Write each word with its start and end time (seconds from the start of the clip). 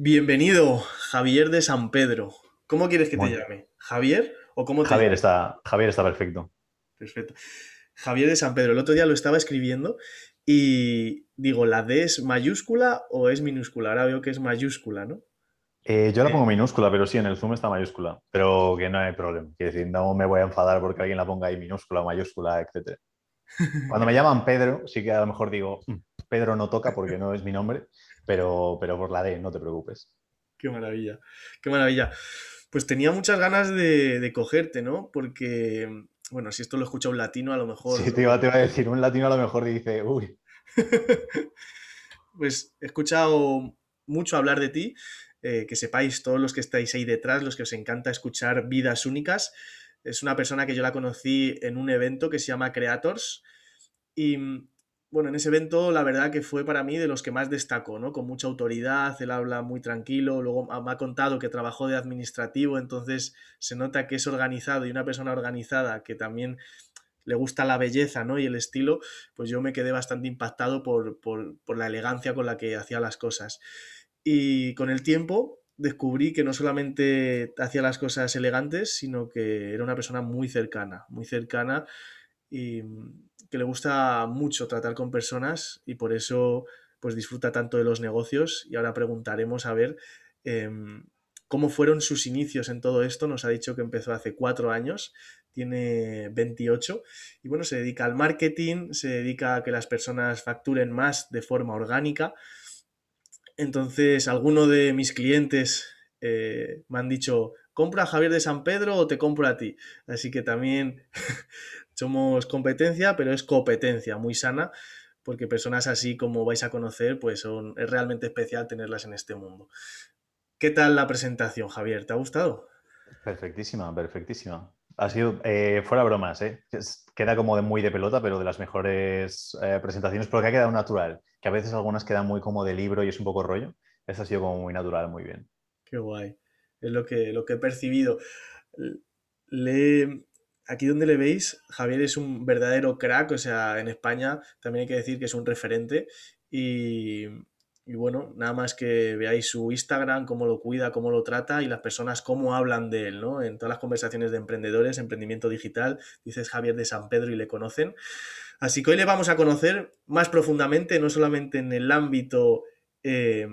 Bienvenido, 0.00 0.78
Javier 0.78 1.50
de 1.50 1.60
San 1.60 1.90
Pedro. 1.90 2.30
¿Cómo 2.68 2.88
quieres 2.88 3.08
que 3.08 3.16
te 3.16 3.30
llame? 3.30 3.66
¿Javier 3.78 4.32
o 4.54 4.64
cómo 4.64 4.84
te 4.84 4.90
Javier 4.90 5.12
está, 5.12 5.60
Javier 5.64 5.90
está 5.90 6.04
perfecto. 6.04 6.52
Perfecto. 6.96 7.34
Javier 7.96 8.28
de 8.28 8.36
San 8.36 8.54
Pedro. 8.54 8.74
El 8.74 8.78
otro 8.78 8.94
día 8.94 9.06
lo 9.06 9.12
estaba 9.12 9.36
escribiendo 9.36 9.96
y 10.46 11.26
digo, 11.34 11.66
¿la 11.66 11.82
D 11.82 12.04
es 12.04 12.22
mayúscula 12.22 13.06
o 13.10 13.28
es 13.28 13.40
minúscula? 13.40 13.88
Ahora 13.88 14.04
veo 14.04 14.20
que 14.20 14.30
es 14.30 14.38
mayúscula, 14.38 15.04
¿no? 15.04 15.20
Eh, 15.82 16.12
yo 16.14 16.22
la 16.22 16.30
pongo 16.30 16.46
minúscula, 16.46 16.92
pero 16.92 17.04
sí, 17.04 17.18
en 17.18 17.26
el 17.26 17.36
Zoom 17.36 17.54
está 17.54 17.68
mayúscula. 17.68 18.20
Pero 18.30 18.76
que 18.78 18.88
no 18.88 19.00
hay 19.00 19.14
problema. 19.14 19.50
Quiero 19.56 19.72
decir, 19.72 19.88
no 19.88 20.14
me 20.14 20.26
voy 20.26 20.38
a 20.38 20.44
enfadar 20.44 20.80
porque 20.80 21.02
alguien 21.02 21.16
la 21.16 21.26
ponga 21.26 21.48
ahí 21.48 21.56
minúscula, 21.56 22.04
mayúscula, 22.04 22.60
etc. 22.60 22.96
Cuando 23.88 24.06
me 24.06 24.14
llaman 24.14 24.44
Pedro, 24.44 24.86
sí 24.86 25.02
que 25.02 25.12
a 25.12 25.20
lo 25.20 25.26
mejor 25.26 25.50
digo, 25.50 25.80
"Mm, 25.86 25.96
Pedro 26.28 26.56
no 26.56 26.68
toca 26.70 26.94
porque 26.94 27.18
no 27.18 27.34
es 27.34 27.42
mi 27.42 27.52
nombre, 27.52 27.86
pero, 28.26 28.78
pero 28.80 28.96
por 28.98 29.10
la 29.10 29.22
D, 29.22 29.38
no 29.38 29.50
te 29.50 29.58
preocupes. 29.60 30.10
Qué 30.58 30.68
maravilla, 30.68 31.18
qué 31.62 31.70
maravilla. 31.70 32.10
Pues 32.70 32.86
tenía 32.86 33.10
muchas 33.12 33.38
ganas 33.38 33.70
de, 33.70 34.20
de 34.20 34.32
cogerte, 34.32 34.82
¿no? 34.82 35.10
Porque, 35.12 35.88
bueno, 36.30 36.52
si 36.52 36.62
esto 36.62 36.76
lo 36.76 36.84
escucha 36.84 37.08
un 37.08 37.16
latino, 37.16 37.52
a 37.52 37.56
lo 37.56 37.66
mejor... 37.66 37.98
Sí, 37.98 38.12
te 38.12 38.22
iba, 38.22 38.38
te 38.38 38.46
iba 38.46 38.56
a 38.56 38.58
decir, 38.58 38.88
un 38.88 39.00
latino 39.00 39.26
a 39.26 39.30
lo 39.36 39.38
mejor 39.42 39.64
dice, 39.64 40.02
uy, 40.02 40.38
Pues 42.36 42.74
he 42.80 42.86
escuchado 42.86 43.74
mucho 44.06 44.36
hablar 44.36 44.60
de 44.60 44.68
ti, 44.68 44.94
eh, 45.42 45.66
que 45.68 45.76
sepáis 45.76 46.22
todos 46.22 46.40
los 46.40 46.52
que 46.52 46.60
estáis 46.60 46.94
ahí 46.94 47.04
detrás, 47.04 47.42
los 47.42 47.56
que 47.56 47.62
os 47.62 47.72
encanta 47.72 48.10
escuchar 48.10 48.68
vidas 48.68 49.06
únicas. 49.06 49.52
Es 50.04 50.22
una 50.22 50.36
persona 50.36 50.66
que 50.66 50.74
yo 50.74 50.82
la 50.82 50.92
conocí 50.92 51.58
en 51.62 51.76
un 51.76 51.90
evento 51.90 52.30
que 52.30 52.38
se 52.38 52.46
llama 52.46 52.72
Creators 52.72 53.42
y 54.14 54.36
bueno, 55.10 55.30
en 55.30 55.36
ese 55.36 55.48
evento 55.48 55.90
la 55.90 56.02
verdad 56.02 56.30
que 56.30 56.42
fue 56.42 56.66
para 56.66 56.84
mí 56.84 56.98
de 56.98 57.08
los 57.08 57.22
que 57.22 57.30
más 57.30 57.48
destacó, 57.48 57.98
¿no? 57.98 58.12
Con 58.12 58.26
mucha 58.26 58.46
autoridad, 58.46 59.20
él 59.22 59.30
habla 59.30 59.62
muy 59.62 59.80
tranquilo, 59.80 60.42
luego 60.42 60.66
me 60.82 60.90
ha 60.90 60.96
contado 60.98 61.38
que 61.38 61.48
trabajó 61.48 61.86
de 61.88 61.96
administrativo, 61.96 62.78
entonces 62.78 63.34
se 63.58 63.74
nota 63.74 64.06
que 64.06 64.16
es 64.16 64.26
organizado 64.26 64.86
y 64.86 64.90
una 64.90 65.04
persona 65.06 65.32
organizada 65.32 66.02
que 66.02 66.14
también 66.14 66.58
le 67.24 67.34
gusta 67.34 67.64
la 67.64 67.78
belleza 67.78 68.24
¿no? 68.24 68.38
y 68.38 68.46
el 68.46 68.54
estilo, 68.54 69.00
pues 69.34 69.48
yo 69.50 69.60
me 69.60 69.72
quedé 69.72 69.92
bastante 69.92 70.28
impactado 70.28 70.82
por, 70.82 71.20
por, 71.20 71.56
por 71.64 71.78
la 71.78 71.86
elegancia 71.86 72.34
con 72.34 72.46
la 72.46 72.56
que 72.56 72.76
hacía 72.76 73.00
las 73.00 73.16
cosas. 73.16 73.60
Y 74.24 74.74
con 74.74 74.90
el 74.90 75.02
tiempo 75.02 75.60
descubrí 75.78 76.32
que 76.32 76.44
no 76.44 76.52
solamente 76.52 77.54
hacía 77.56 77.82
las 77.82 77.98
cosas 77.98 78.34
elegantes, 78.36 78.96
sino 78.96 79.28
que 79.28 79.72
era 79.72 79.84
una 79.84 79.94
persona 79.94 80.20
muy 80.20 80.48
cercana, 80.48 81.06
muy 81.08 81.24
cercana 81.24 81.86
y 82.50 82.82
que 83.50 83.58
le 83.58 83.64
gusta 83.64 84.26
mucho 84.26 84.66
tratar 84.68 84.94
con 84.94 85.10
personas 85.10 85.80
y 85.86 85.94
por 85.94 86.12
eso 86.12 86.66
pues 87.00 87.14
disfruta 87.14 87.52
tanto 87.52 87.78
de 87.78 87.84
los 87.84 88.00
negocios 88.00 88.66
y 88.68 88.76
ahora 88.76 88.92
preguntaremos 88.92 89.66
a 89.66 89.72
ver 89.72 89.96
eh, 90.44 90.68
cómo 91.46 91.68
fueron 91.68 92.00
sus 92.00 92.26
inicios 92.26 92.68
en 92.68 92.80
todo 92.80 93.04
esto. 93.04 93.28
Nos 93.28 93.44
ha 93.44 93.48
dicho 93.48 93.76
que 93.76 93.82
empezó 93.82 94.12
hace 94.12 94.34
cuatro 94.34 94.72
años, 94.72 95.14
tiene 95.52 96.28
28 96.30 97.02
y 97.42 97.48
bueno, 97.48 97.64
se 97.64 97.76
dedica 97.76 98.04
al 98.04 98.16
marketing, 98.16 98.92
se 98.92 99.08
dedica 99.08 99.54
a 99.54 99.62
que 99.62 99.70
las 99.70 99.86
personas 99.86 100.42
facturen 100.42 100.90
más 100.90 101.30
de 101.30 101.42
forma 101.42 101.74
orgánica. 101.74 102.34
Entonces, 103.58 104.28
alguno 104.28 104.66
de 104.66 104.92
mis 104.94 105.12
clientes 105.12 105.86
eh, 106.20 106.84
me 106.88 107.00
han 107.00 107.08
dicho, 107.08 107.52
compra 107.72 108.04
a 108.04 108.06
Javier 108.06 108.32
de 108.32 108.40
San 108.40 108.64
Pedro 108.64 108.96
o 108.96 109.06
te 109.06 109.18
compro 109.18 109.46
a 109.46 109.56
ti. 109.56 109.76
Así 110.06 110.30
que 110.30 110.42
también 110.42 111.02
somos 111.94 112.46
competencia, 112.46 113.16
pero 113.16 113.32
es 113.32 113.42
competencia 113.42 114.16
muy 114.16 114.34
sana, 114.34 114.70
porque 115.22 115.46
personas 115.46 115.86
así 115.86 116.16
como 116.16 116.44
vais 116.44 116.62
a 116.62 116.70
conocer, 116.70 117.18
pues 117.18 117.40
son, 117.40 117.74
es 117.76 117.90
realmente 117.90 118.26
especial 118.26 118.68
tenerlas 118.68 119.04
en 119.04 119.12
este 119.12 119.34
mundo. 119.34 119.68
¿Qué 120.58 120.70
tal 120.70 120.96
la 120.96 121.06
presentación, 121.06 121.68
Javier? 121.68 122.04
¿Te 122.06 122.12
ha 122.14 122.16
gustado? 122.16 122.68
perfectísima, 123.24 123.94
perfectísima. 123.94 124.72
Ha 124.98 125.10
sido, 125.10 125.40
eh, 125.44 125.82
fuera 125.84 126.02
bromas, 126.02 126.42
¿eh? 126.42 126.64
Queda 127.14 127.36
como 127.36 127.54
de 127.54 127.62
muy 127.62 127.82
de 127.82 127.92
pelota, 127.92 128.20
pero 128.20 128.38
de 128.38 128.44
las 128.44 128.58
mejores 128.58 129.56
eh, 129.62 129.78
presentaciones, 129.80 130.26
porque 130.26 130.48
ha 130.48 130.50
quedado 130.50 130.72
natural. 130.72 131.20
Que 131.40 131.48
a 131.48 131.52
veces 131.52 131.72
algunas 131.72 132.04
quedan 132.04 132.26
muy 132.26 132.40
como 132.40 132.64
de 132.64 132.74
libro 132.74 133.04
y 133.04 133.08
es 133.08 133.18
un 133.20 133.24
poco 133.24 133.44
rollo. 133.44 133.76
Esta 134.08 134.22
ha 134.22 134.26
sido 134.26 134.40
como 134.40 134.58
muy 134.58 134.74
natural, 134.74 135.08
muy 135.08 135.22
bien. 135.22 135.48
Qué 135.84 135.98
guay. 135.98 136.36
Es 136.80 136.90
lo 136.90 137.06
que, 137.06 137.32
lo 137.32 137.44
que 137.44 137.52
he 137.52 137.58
percibido. 137.58 138.18
Le, 139.46 140.24
aquí 140.66 140.86
donde 140.86 141.06
le 141.06 141.16
veis, 141.16 141.62
Javier 141.68 142.02
es 142.02 142.16
un 142.16 142.44
verdadero 142.44 142.98
crack, 142.98 143.30
o 143.30 143.38
sea, 143.38 143.78
en 143.78 143.86
España 143.86 144.40
también 144.60 144.82
hay 144.82 144.88
que 144.88 144.96
decir 144.96 145.20
que 145.20 145.26
es 145.26 145.34
un 145.34 145.46
referente 145.46 146.08
y, 146.50 147.26
y 147.88 147.94
bueno, 147.94 148.34
nada 148.36 148.52
más 148.52 148.74
que 148.74 149.16
veáis 149.16 149.48
su 149.48 149.72
Instagram, 149.72 150.26
cómo 150.26 150.44
lo 150.44 150.60
cuida, 150.60 150.92
cómo 150.92 151.10
lo 151.10 151.22
trata 151.22 151.62
y 151.62 151.68
las 151.68 151.80
personas 151.80 152.20
cómo 152.20 152.54
hablan 152.54 152.90
de 152.90 153.08
él, 153.08 153.18
¿no? 153.22 153.42
En 153.42 153.56
todas 153.56 153.70
las 153.70 153.78
conversaciones 153.78 154.30
de 154.30 154.36
emprendedores, 154.36 154.98
emprendimiento 154.98 155.48
digital, 155.48 155.98
dices 156.22 156.50
Javier 156.50 156.76
de 156.76 156.84
San 156.84 157.08
Pedro 157.08 157.32
y 157.32 157.36
le 157.36 157.48
conocen. 157.48 157.94
Así 158.60 158.82
que 158.82 158.90
hoy 158.90 158.98
le 158.98 159.06
vamos 159.06 159.30
a 159.30 159.36
conocer 159.36 159.96
más 160.04 160.28
profundamente, 160.28 161.00
no 161.00 161.08
solamente 161.08 161.60
en 161.60 161.72
el 161.72 161.90
ámbito 161.90 162.64
eh, 163.02 163.48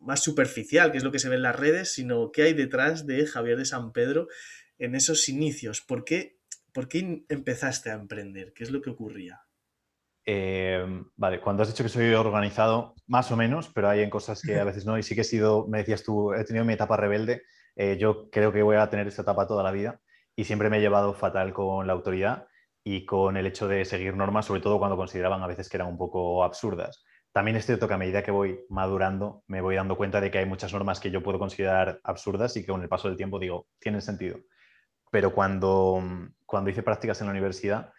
más 0.00 0.24
superficial, 0.24 0.90
que 0.90 0.98
es 0.98 1.04
lo 1.04 1.12
que 1.12 1.20
se 1.20 1.28
ve 1.28 1.36
en 1.36 1.42
las 1.42 1.54
redes, 1.54 1.92
sino 1.92 2.32
qué 2.32 2.42
hay 2.42 2.52
detrás 2.52 3.06
de 3.06 3.26
Javier 3.28 3.58
de 3.58 3.64
San 3.64 3.92
Pedro 3.92 4.26
en 4.80 4.96
esos 4.96 5.28
inicios. 5.28 5.82
¿Por 5.82 6.04
qué, 6.04 6.40
por 6.72 6.88
qué 6.88 7.24
empezaste 7.28 7.90
a 7.90 7.94
emprender? 7.94 8.52
¿Qué 8.54 8.64
es 8.64 8.72
lo 8.72 8.82
que 8.82 8.90
ocurría? 8.90 9.45
Eh, 10.28 10.84
vale, 11.16 11.40
cuando 11.40 11.62
has 11.62 11.68
dicho 11.68 11.84
que 11.84 11.88
soy 11.88 12.12
organizado, 12.14 12.94
más 13.06 13.30
o 13.30 13.36
menos, 13.36 13.70
pero 13.72 13.88
hay 13.88 14.02
en 14.02 14.10
cosas 14.10 14.42
que 14.42 14.58
a 14.58 14.64
veces 14.64 14.84
no. 14.84 14.98
Y 14.98 15.02
sí 15.02 15.14
que 15.14 15.20
he 15.20 15.24
sido, 15.24 15.66
me 15.68 15.78
decías 15.78 16.02
tú, 16.02 16.34
he 16.34 16.44
tenido 16.44 16.64
mi 16.64 16.72
etapa 16.74 16.96
rebelde. 16.96 17.42
eh, 17.76 17.96
yo 17.98 18.28
creo 18.30 18.52
que 18.52 18.62
voy 18.62 18.76
a 18.76 18.90
tener 18.90 19.06
esta 19.06 19.22
etapa 19.22 19.46
toda 19.46 19.62
la 19.62 19.70
vida 19.70 20.00
y 20.34 20.44
siempre 20.44 20.70
me 20.70 20.78
he 20.78 20.80
llevado 20.80 21.14
fatal 21.14 21.52
con 21.52 21.86
la 21.86 21.92
autoridad 21.92 22.46
y 22.84 23.04
con 23.06 23.36
el 23.36 23.46
hecho 23.46 23.68
de 23.68 23.84
seguir 23.84 24.16
normas, 24.16 24.46
sobre 24.46 24.60
todo 24.60 24.78
cuando 24.78 24.96
consideraban 24.96 25.42
a 25.42 25.46
veces 25.46 25.68
que 25.68 25.76
eran 25.76 25.88
un 25.88 25.98
poco 25.98 26.42
absurdas. 26.44 27.04
También 27.32 27.56
es 27.56 27.66
cierto 27.66 27.86
que 27.86 27.94
a 27.94 27.98
medida 27.98 28.22
que 28.22 28.30
voy 28.30 28.60
madurando, 28.70 29.42
me 29.46 29.60
voy 29.60 29.76
dando 29.76 29.96
cuenta 29.96 30.20
de 30.20 30.30
que 30.30 30.38
hay 30.38 30.46
muchas 30.46 30.72
normas 30.72 31.00
que 31.00 31.10
yo 31.10 31.22
puedo 31.22 31.38
considerar 31.38 32.00
absurdas 32.02 32.56
y 32.56 32.62
que 32.62 32.72
con 32.72 32.82
el 32.82 32.88
paso 32.88 33.08
del 33.08 33.16
tiempo 33.16 33.38
digo, 33.38 33.66
tienen 33.78 34.00
sentido. 34.00 34.38
Pero 35.10 35.34
cuando, 35.34 36.02
cuando 36.46 36.70
hice 36.70 36.82
prácticas 36.82 37.20
en 37.20 37.26
la 37.26 37.32
universidad, 37.32 37.92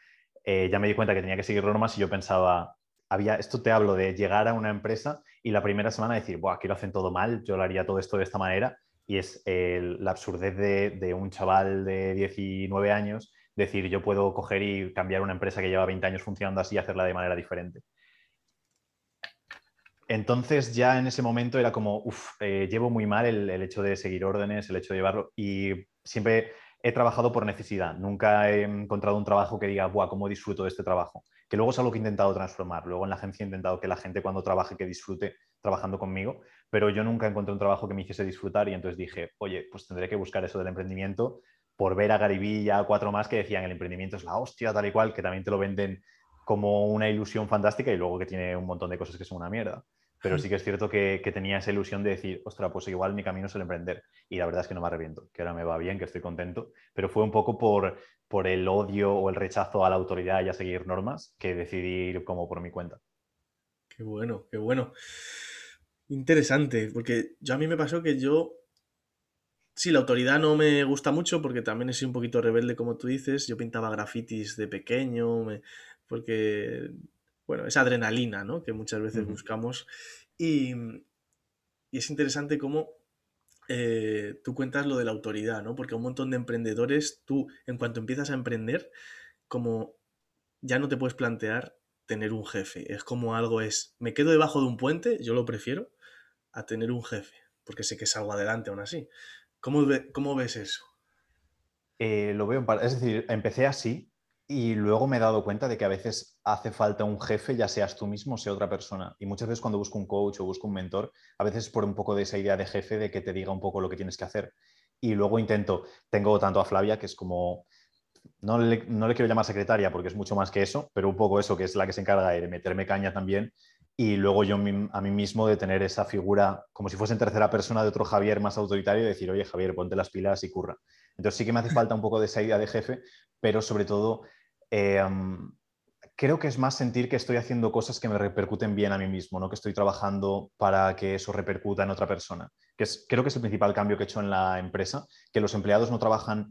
eh, 0.50 0.69
ya 0.72 0.80
me 0.80 0.88
di 0.88 0.96
cuenta 0.96 1.13
que 1.13 1.19
tenía 1.19 1.35
que 1.35 1.44
seguir 1.44 1.66
normas 1.66 1.97
y 1.97 2.02
yo 2.02 2.09
pensaba, 2.09 2.78
había, 3.09 3.35
esto 3.35 3.62
te 3.62 3.69
hablo 3.69 3.96
de 3.96 4.16
llegar 4.16 4.47
a 4.47 4.53
una 4.53 4.69
empresa 4.69 5.22
y 5.44 5.52
la 5.52 5.62
primera 5.62 5.91
semana 5.91 6.16
decir, 6.16 6.38
Buah, 6.38 6.53
aquí 6.53 6.69
lo 6.69 6.74
hacen 6.74 6.94
todo 6.94 7.12
mal, 7.12 7.44
yo 7.44 7.58
lo 7.58 7.63
haría 7.63 7.85
todo 7.85 8.00
esto 8.00 8.16
de 8.16 8.24
esta 8.24 8.38
manera. 8.38 8.80
Y 9.06 9.18
es 9.18 9.44
eh, 9.46 9.97
la 10.00 10.12
absurdez 10.12 10.56
de, 10.56 10.91
de, 10.91 11.13
un 11.13 11.31
chaval 11.31 11.84
de 11.84 12.13
19 12.13 12.94
años 12.94 13.34
decir, 13.57 13.90
yo 13.90 14.02
puedo 14.02 14.34
coger 14.34 14.62
y 14.62 14.94
cambiar 14.94 15.22
una 15.22 15.34
empresa 15.34 15.62
que 15.62 15.68
lleva 15.68 15.86
20 15.86 16.07
años 16.07 16.22
funcionando 16.22 16.62
así 16.62 16.75
y 16.75 16.78
hacerla 16.78 17.03
de 17.03 17.13
manera 17.13 17.36
diferente. 17.36 17.81
Entonces 20.07 20.74
ya 20.74 20.97
en 20.97 21.07
ese 21.07 21.22
momento 21.22 21.59
era 21.59 21.74
como, 21.74 21.97
uff, 22.06 22.36
eh, 22.40 22.69
llevo 22.72 22.90
muy 22.90 23.06
mal 23.06 23.25
el, 23.25 23.50
el, 23.50 23.62
hecho 23.63 23.84
de 23.84 23.97
seguir 23.97 24.24
órdenes, 24.24 24.69
el 24.69 24.78
hecho 24.78 24.94
de 24.94 25.00
llevarlo 25.00 25.34
y 25.36 25.74
siempre 26.06 26.53
he 26.82 26.92
trabajado 26.92 27.32
por 27.32 27.46
necesidad. 27.46 27.96
Nunca 27.96 28.50
he 28.50 28.64
encontrado 28.64 29.18
un 29.18 29.26
trabajo 29.26 29.60
que 29.60 29.68
diga, 29.68 29.88
Buah, 29.88 30.08
¿cómo 30.08 30.28
disfruto 30.28 30.64
de 30.64 30.70
este 30.70 30.84
trabajo? 30.84 31.24
Que 31.50 31.58
luego 31.58 31.72
es 31.72 31.80
algo 31.80 31.92
que 31.92 31.98
he 31.98 32.02
intentado 32.02 32.34
transformar. 32.34 32.86
Luego 32.86 33.06
en 33.06 33.10
la 33.10 33.16
agencia 33.16 33.44
he 33.44 33.48
intentado 33.48 33.80
que 33.80 33.88
la 33.88 33.96
gente 33.96 34.22
cuando 34.22 34.44
trabaje 34.44 34.76
que 34.76 34.86
disfrute 34.86 35.36
trabajando 35.62 35.98
conmigo, 35.98 36.42
pero 36.70 36.90
yo 36.90 37.04
nunca 37.04 37.28
encontré 37.28 37.54
un 37.54 37.60
trabajo 37.60 37.88
que 37.88 37.94
me 37.94 38.04
hiciese 38.04 38.24
disfrutar 38.26 38.70
y 38.70 38.74
entonces 38.74 38.98
dije, 38.98 39.32
oye, 39.40 39.66
pues 39.72 39.88
tendré 39.88 40.08
que 40.08 40.16
buscar 40.16 40.44
eso 40.46 40.60
del 40.60 40.68
emprendimiento 40.68 41.42
por 41.76 41.96
ver 41.96 42.12
a 42.12 42.18
Garibí 42.18 42.62
y 42.62 42.70
a 42.70 42.84
cuatro 42.84 43.12
más 43.12 43.28
que 43.28 43.38
decían 43.38 43.64
el 43.64 43.72
emprendimiento 43.72 44.18
es 44.18 44.24
la 44.24 44.38
hostia, 44.38 44.74
tal 44.74 44.86
y 44.88 44.92
cual, 44.92 45.14
que 45.14 45.22
también 45.22 45.44
te 45.44 45.52
lo 45.52 45.58
venden 45.58 46.02
como 46.46 46.88
una 46.88 47.10
ilusión 47.10 47.48
fantástica 47.48 47.92
y 47.92 47.98
luego 47.98 48.18
que 48.18 48.26
tiene 48.26 48.56
un 48.56 48.66
montón 48.66 48.90
de 48.90 48.98
cosas 48.98 49.18
que 49.18 49.25
son 49.25 49.38
una 49.38 49.50
mierda. 49.50 49.84
Pero 50.22 50.40
sí 50.40 50.50
que 50.50 50.56
es 50.56 50.64
cierto 50.64 50.90
que, 50.90 51.22
que, 51.24 51.31
tenía 51.31 51.58
esa 51.58 51.72
ilusión 51.72 52.04
de 52.04 52.12
decir, 52.12 52.42
ostras, 52.46 52.72
pues 52.72 52.88
igual 52.88 53.14
mi 53.14 53.24
camino 53.24 53.48
es 53.48 53.56
el 53.56 53.62
emprender. 53.62 54.04
Y 54.30 54.38
la 54.38 54.46
verdad 54.46 54.62
es 54.62 54.68
que 54.68 54.74
no 54.74 54.81
me 54.81 54.88
arrepiento, 54.88 55.30
que 55.31 55.42
ahora 55.42 55.54
me 55.54 55.64
va 55.64 55.78
bien, 55.78 56.00
que 56.00 56.06
estoy 56.06 56.22
contento. 56.22 56.72
Pero 56.94 57.10
fue 57.10 57.24
un 57.24 57.31
poco 57.31 57.58
por, 57.58 57.98
por 58.28 58.48
el 58.48 58.68
odio 58.68 59.14
o 59.14 59.30
el 59.30 59.36
rechazo 59.36 59.86
a 59.86 59.90
la 59.90 59.96
autoridad 59.96 60.44
y 60.44 60.50
a 60.50 60.54
seguir 60.54 60.88
normas 60.88 61.36
que 61.38 61.56
decidí 61.56 62.10
ir 62.10 62.24
como 62.24 62.48
por 62.48 62.62
mi 62.62 62.72
cuenta. 62.72 63.00
Qué 63.90 64.04
bueno, 64.04 64.46
qué 64.52 64.58
bueno. 64.58 64.94
Interesante, 66.10 66.90
porque 66.94 67.36
yo 67.40 67.54
a 67.54 67.58
mí 67.58 67.68
me 67.68 67.78
pasó 67.78 68.02
que 68.02 68.20
yo 68.20 68.58
Sí, 69.78 69.92
la 69.92 70.00
autoridad 70.00 70.40
no 70.40 70.56
me 70.56 70.84
gusta 70.86 71.12
mucho 71.12 71.40
porque 71.40 71.62
también 71.62 71.90
es 71.90 72.02
un 72.02 72.12
poquito 72.12 72.42
rebelde, 72.42 72.75
como 72.75 72.98
tú 72.98 73.06
dices. 73.06 73.46
Yo 73.46 73.58
pintaba 73.58 73.92
grafitis 73.92 74.58
de 74.58 74.68
pequeño, 74.68 75.44
me... 75.44 75.62
porque, 76.08 76.90
bueno, 77.48 77.66
esa 77.66 77.82
adrenalina, 77.82 78.44
¿no? 78.44 78.62
Que 78.62 78.74
muchas 78.74 79.02
veces 79.02 79.24
uh 79.24 79.26
-huh. 79.26 79.32
buscamos. 79.32 79.88
Y, 80.38 80.74
y, 81.92 81.98
es 81.98 82.10
interesante 82.10 82.58
cómo 82.58 82.90
eh, 83.70 84.40
tú 84.44 84.54
cuentas 84.54 84.86
lo 84.86 84.98
de 84.98 85.06
la 85.06 85.12
autoridad, 85.12 85.64
¿no? 85.64 85.76
Porque 85.76 85.96
un 85.96 86.04
montón 86.04 86.30
de 86.30 86.38
emprendedores, 86.38 87.24
tú, 87.26 87.48
en 87.66 87.78
cuanto 87.78 88.00
empiezas 88.00 88.30
a 88.30 88.34
emprender, 88.34 88.92
como 89.48 89.96
ya 90.62 90.78
no 90.80 90.90
te 90.90 90.98
puedes 90.98 91.16
plantear 91.16 91.78
tener 92.06 92.34
un 92.34 92.46
jefe. 92.46 92.92
Es 92.94 93.04
como 93.04 93.36
algo 93.36 93.62
es, 93.62 93.96
me 94.00 94.14
quedo 94.14 94.32
debajo 94.32 94.62
de 94.62 94.68
un 94.68 94.78
puente, 94.78 95.18
yo 95.24 95.34
lo 95.34 95.46
prefiero, 95.46 95.90
a 96.52 96.66
tener 96.66 96.92
un 96.92 97.04
jefe. 97.04 97.36
porque 97.64 97.84
sé 97.84 97.98
que 97.98 98.06
salgo 98.06 98.32
adelante 98.32 98.70
aún 98.70 98.80
así. 98.80 99.10
¿Cómo, 99.60 99.86
cómo 100.14 100.36
ves 100.36 100.56
eso? 100.56 100.86
Eh, 102.00 102.34
lo 102.34 102.48
veo, 102.48 102.66
es 102.82 103.02
decir, 103.02 103.26
empecé 103.28 103.66
así 103.66 104.10
y 104.48 104.76
luego 104.76 105.08
me 105.08 105.18
he 105.18 105.20
dado 105.20 105.44
cuenta 105.44 105.68
de 105.68 105.78
que 105.78 105.84
a 105.84 105.90
veces 105.90 106.40
hace 106.44 106.72
falta 106.72 107.04
un 107.04 107.20
jefe, 107.20 107.56
ya 107.58 107.68
seas 107.68 107.98
tú 107.98 108.08
mismo 108.08 108.36
o 108.36 108.38
sea 108.38 108.54
otra 108.54 108.70
persona. 108.70 109.14
Y 109.20 109.26
muchas 109.26 109.50
veces 109.50 109.62
cuando 109.62 109.78
busco 109.78 109.98
un 109.98 110.08
coach 110.08 110.40
o 110.40 110.46
busco 110.46 110.68
un 110.68 110.74
mentor, 110.74 111.12
a 111.38 111.44
veces 111.44 111.70
por 111.70 111.84
un 111.84 111.94
poco 111.94 112.16
de 112.16 112.24
esa 112.24 112.38
idea 112.38 112.56
de 112.56 112.66
jefe 112.66 112.98
de 112.98 113.12
que 113.12 113.20
te 113.20 113.34
diga 113.34 113.52
un 113.52 113.60
poco 113.60 113.82
lo 113.82 113.90
que 113.90 113.98
tienes 113.98 114.16
que 114.16 114.24
hacer. 114.24 114.54
Y 115.02 115.16
luego 115.16 115.38
intento, 115.38 115.84
tengo 116.10 116.40
tanto 116.40 116.62
a 116.62 116.66
Flavia, 116.66 116.98
que 116.98 117.08
es 117.08 117.16
como, 117.16 117.66
no 118.40 118.58
le, 118.58 118.86
no 118.88 119.08
le 119.08 119.16
quiero 119.16 119.28
llamar 119.28 119.46
secretaria 119.46 119.92
porque 119.92 120.08
es 120.08 120.16
mucho 120.16 120.36
más 120.36 120.50
que 120.50 120.62
eso, 120.62 120.90
pero 120.94 121.10
un 121.10 121.18
poco 121.18 121.40
eso, 121.40 121.58
que 121.58 121.66
es 121.66 121.76
la 121.76 121.86
que 121.86 121.94
se 121.94 122.02
encarga 122.02 122.30
de 122.30 122.48
meterme 122.48 122.86
caña 122.86 123.14
también. 123.14 123.54
Y 124.00 124.16
luego 124.16 124.44
yo 124.44 124.56
a 124.56 125.02
mí 125.02 125.12
mismo 125.12 125.48
de 125.48 125.58
tener 125.58 125.82
esa 125.82 126.06
figura 126.06 126.64
como 126.72 126.88
si 126.88 126.96
fuese 126.96 127.16
tercera 127.16 127.50
persona 127.50 127.82
de 127.82 127.90
otro 127.90 128.06
Javier 128.06 128.40
más 128.40 128.58
autoritario 128.58 129.04
y 129.04 129.08
decir, 129.08 129.30
oye 129.32 129.44
Javier, 129.44 129.74
ponte 129.74 129.96
las 129.96 130.12
pilas 130.12 130.44
y 130.44 130.52
curra. 130.52 130.78
Entonces 131.18 131.36
sí 131.36 131.46
que 131.46 131.52
me 131.52 131.62
hace 131.62 131.72
falta 131.72 131.96
un 131.96 132.02
poco 132.02 132.20
de 132.20 132.28
esa 132.28 132.44
idea 132.44 132.60
de 132.60 132.68
jefe, 132.68 133.02
pero 133.40 133.60
sobre 133.62 133.86
todo 133.86 134.22
eh, 134.72 135.04
creo 136.18 136.40
que 136.40 136.48
es 136.48 136.58
más 136.58 136.75
sentir 136.75 137.08
que 137.08 137.16
estoy 137.16 137.38
haciendo 137.38 137.72
cosas 137.72 138.00
que 138.00 138.10
me 138.10 138.18
repercuten 138.18 138.75
bien 138.75 138.92
a 138.92 138.98
mí 138.98 139.08
mismo, 139.08 139.40
no 139.40 139.50
que 139.50 139.56
estoy 139.56 139.74
trabajando 139.74 140.52
para 140.58 140.96
que 140.96 141.16
eso 141.16 141.31
repercuta 141.31 141.84
en 141.84 141.92
otra 141.92 142.08
persona. 142.08 142.50
Que 142.75 142.84
es, 142.86 143.06
creo 143.08 143.24
que 143.24 143.30
es 143.30 143.36
el 143.36 143.42
principal 143.42 143.74
cambio 143.74 143.98
que 143.98 144.04
he 144.04 144.06
hecho 144.06 144.19
en 144.19 144.30
la 144.30 144.60
empresa, 144.60 145.06
que 145.31 145.40
los 145.40 145.54
empleados 145.54 145.92
no 145.92 146.00
trabajan 146.00 146.50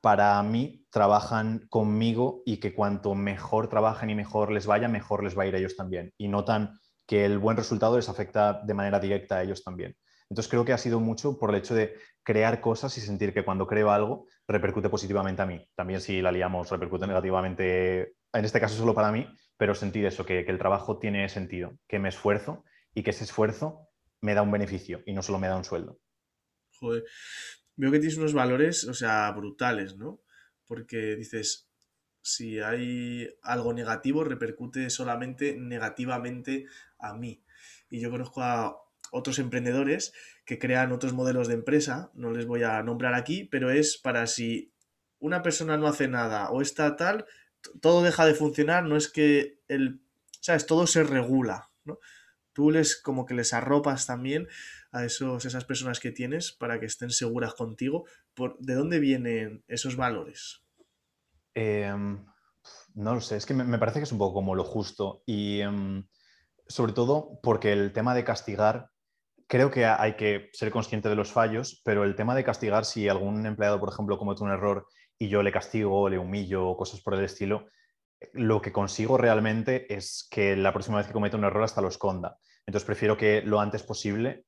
para 0.00 0.40
mí, 0.44 0.86
trabajan 0.90 1.66
conmigo 1.68 2.42
y 2.46 2.58
que 2.58 2.74
cuanto 2.74 3.16
mejor 3.16 3.68
trabajen 3.68 4.10
y 4.10 4.14
mejor 4.14 4.52
les 4.52 4.66
vaya, 4.66 4.86
mejor 4.86 5.24
les 5.24 5.36
va 5.36 5.42
a 5.42 5.46
ir 5.46 5.54
a 5.56 5.58
ellos 5.58 5.76
también. 5.76 6.12
Y 6.16 6.28
notan 6.28 6.78
que 7.04 7.24
el 7.24 7.38
buen 7.38 7.56
resultado 7.56 7.96
les 7.96 8.08
afecta 8.08 8.60
de 8.64 8.74
manera 8.74 9.00
directa 9.00 9.36
a 9.36 9.42
ellos 9.42 9.64
también. 9.64 9.96
Entonces 10.30 10.50
creo 10.50 10.64
que 10.64 10.72
ha 10.72 10.78
sido 10.78 11.00
mucho 11.00 11.38
por 11.38 11.50
el 11.50 11.56
hecho 11.56 11.74
de 11.74 11.94
crear 12.22 12.60
cosas 12.60 12.96
y 12.98 13.00
sentir 13.00 13.32
que 13.32 13.44
cuando 13.44 13.66
creo 13.66 13.90
algo 13.90 14.26
repercute 14.46 14.90
positivamente 14.90 15.40
a 15.40 15.46
mí. 15.46 15.66
También 15.74 16.00
si 16.00 16.20
la 16.20 16.30
liamos 16.30 16.70
repercute 16.70 17.06
negativamente, 17.06 18.16
en 18.32 18.44
este 18.44 18.60
caso 18.60 18.76
solo 18.76 18.94
para 18.94 19.10
mí, 19.10 19.26
pero 19.56 19.74
sentir 19.74 20.04
eso, 20.04 20.26
que, 20.26 20.40
el 20.40 20.58
trabajo 20.58 20.98
tiene 20.98 21.28
sentido, 21.28 21.78
que 21.88 21.98
me 21.98 22.10
esfuerzo 22.10 22.64
y 22.94 23.02
que 23.02 23.10
ese 23.10 23.24
esfuerzo 23.24 23.88
me 24.20 24.34
da 24.34 24.42
un 24.42 24.50
beneficio 24.50 25.02
y 25.06 25.14
no 25.14 25.22
solo 25.22 25.38
me 25.38 25.48
da 25.48 25.56
un 25.56 25.64
sueldo. 25.64 25.98
Joder, 26.78 27.04
veo 27.76 27.90
que 27.90 27.98
tienes 27.98 28.18
unos 28.18 28.34
valores, 28.34 28.84
o 28.84 28.94
sea, 28.94 29.30
brutales, 29.32 29.96
¿no? 29.96 30.20
Porque 30.66 31.16
dices, 31.16 31.70
si 32.20 32.60
hay 32.60 33.28
algo 33.42 33.72
negativo, 33.72 34.22
repercute 34.22 34.90
solamente 34.90 35.56
negativamente 35.56 36.66
a 36.98 37.14
mí. 37.14 37.42
Y 37.88 38.00
yo 38.00 38.10
conozco 38.10 38.42
a 38.42 38.76
otros 39.12 39.38
emprendedores 39.38 40.12
que 40.44 40.58
crean 40.58 40.92
otros 40.92 41.12
modelos 41.12 41.48
de 41.48 41.54
empresa, 41.54 42.10
no 42.14 42.30
les 42.30 42.46
voy 42.46 42.62
a 42.62 42.82
nombrar 42.82 43.14
aquí, 43.14 43.44
pero 43.44 43.70
es 43.70 43.96
para 43.96 44.26
si 44.26 44.72
una 45.18 45.42
persona 45.42 45.76
no 45.76 45.86
hace 45.86 46.08
nada 46.08 46.50
o 46.50 46.62
está 46.62 46.96
tal, 46.96 47.26
todo 47.80 48.02
deja 48.02 48.26
de 48.26 48.34
funcionar, 48.34 48.84
no 48.84 48.96
es 48.96 49.08
que 49.08 49.60
el, 49.68 50.00
sabes, 50.40 50.66
todo 50.66 50.86
se 50.86 51.02
regula, 51.02 51.70
¿no? 51.84 51.98
Tú 52.52 52.70
les 52.70 53.00
como 53.00 53.24
que 53.24 53.34
les 53.34 53.52
arropas 53.52 54.06
también 54.06 54.48
a 54.90 55.04
esos, 55.04 55.44
esas 55.44 55.64
personas 55.64 56.00
que 56.00 56.10
tienes 56.10 56.52
para 56.52 56.80
que 56.80 56.86
estén 56.86 57.10
seguras 57.10 57.54
contigo. 57.54 58.04
Por, 58.34 58.58
¿De 58.58 58.74
dónde 58.74 58.98
vienen 58.98 59.62
esos 59.68 59.96
valores? 59.96 60.62
Em, 61.54 62.24
no 62.94 63.14
lo 63.14 63.20
sé, 63.20 63.36
es 63.36 63.46
que 63.46 63.54
me, 63.54 63.78
parece 63.78 64.00
que 64.00 64.04
es 64.04 64.12
un 64.12 64.18
poco 64.18 64.34
como 64.34 64.54
lo 64.54 64.64
justo 64.64 65.22
y 65.24 65.60
em, 65.60 66.06
sobre 66.66 66.92
todo 66.92 67.38
porque 67.42 67.72
el 67.72 67.92
tema 67.92 68.14
de 68.14 68.24
castigar 68.24 68.90
creo 69.48 69.70
que 69.70 69.86
hay 69.86 70.14
que 70.14 70.50
ser 70.52 70.70
consciente 70.70 71.08
de 71.08 71.16
los 71.16 71.32
fallos, 71.32 71.80
pero 71.84 72.04
el 72.04 72.14
tema 72.14 72.34
de 72.34 72.44
castigar, 72.44 72.84
si 72.84 73.08
algún 73.08 73.44
empleado, 73.46 73.80
por 73.80 73.88
ejemplo, 73.88 74.18
comete 74.18 74.44
un 74.44 74.50
error 74.50 74.86
y 75.18 75.28
yo 75.28 75.42
le 75.42 75.50
castigo, 75.50 76.08
le 76.08 76.18
humillo 76.18 76.68
o 76.68 76.76
cosas 76.76 77.00
por 77.00 77.14
el 77.14 77.24
estilo, 77.24 77.66
lo 78.32 78.60
que 78.60 78.72
consigo 78.72 79.16
realmente 79.16 79.92
es 79.92 80.28
que 80.30 80.54
la 80.54 80.72
próxima 80.72 80.98
vez 80.98 81.06
que 81.06 81.12
cometa 81.12 81.36
un 81.36 81.44
error 81.44 81.64
hasta 81.64 81.80
lo 81.80 81.88
esconda. 81.88 82.38
Entonces 82.66 82.86
prefiero 82.86 83.16
que 83.16 83.42
lo 83.42 83.58
antes 83.58 83.82
posible, 83.82 84.44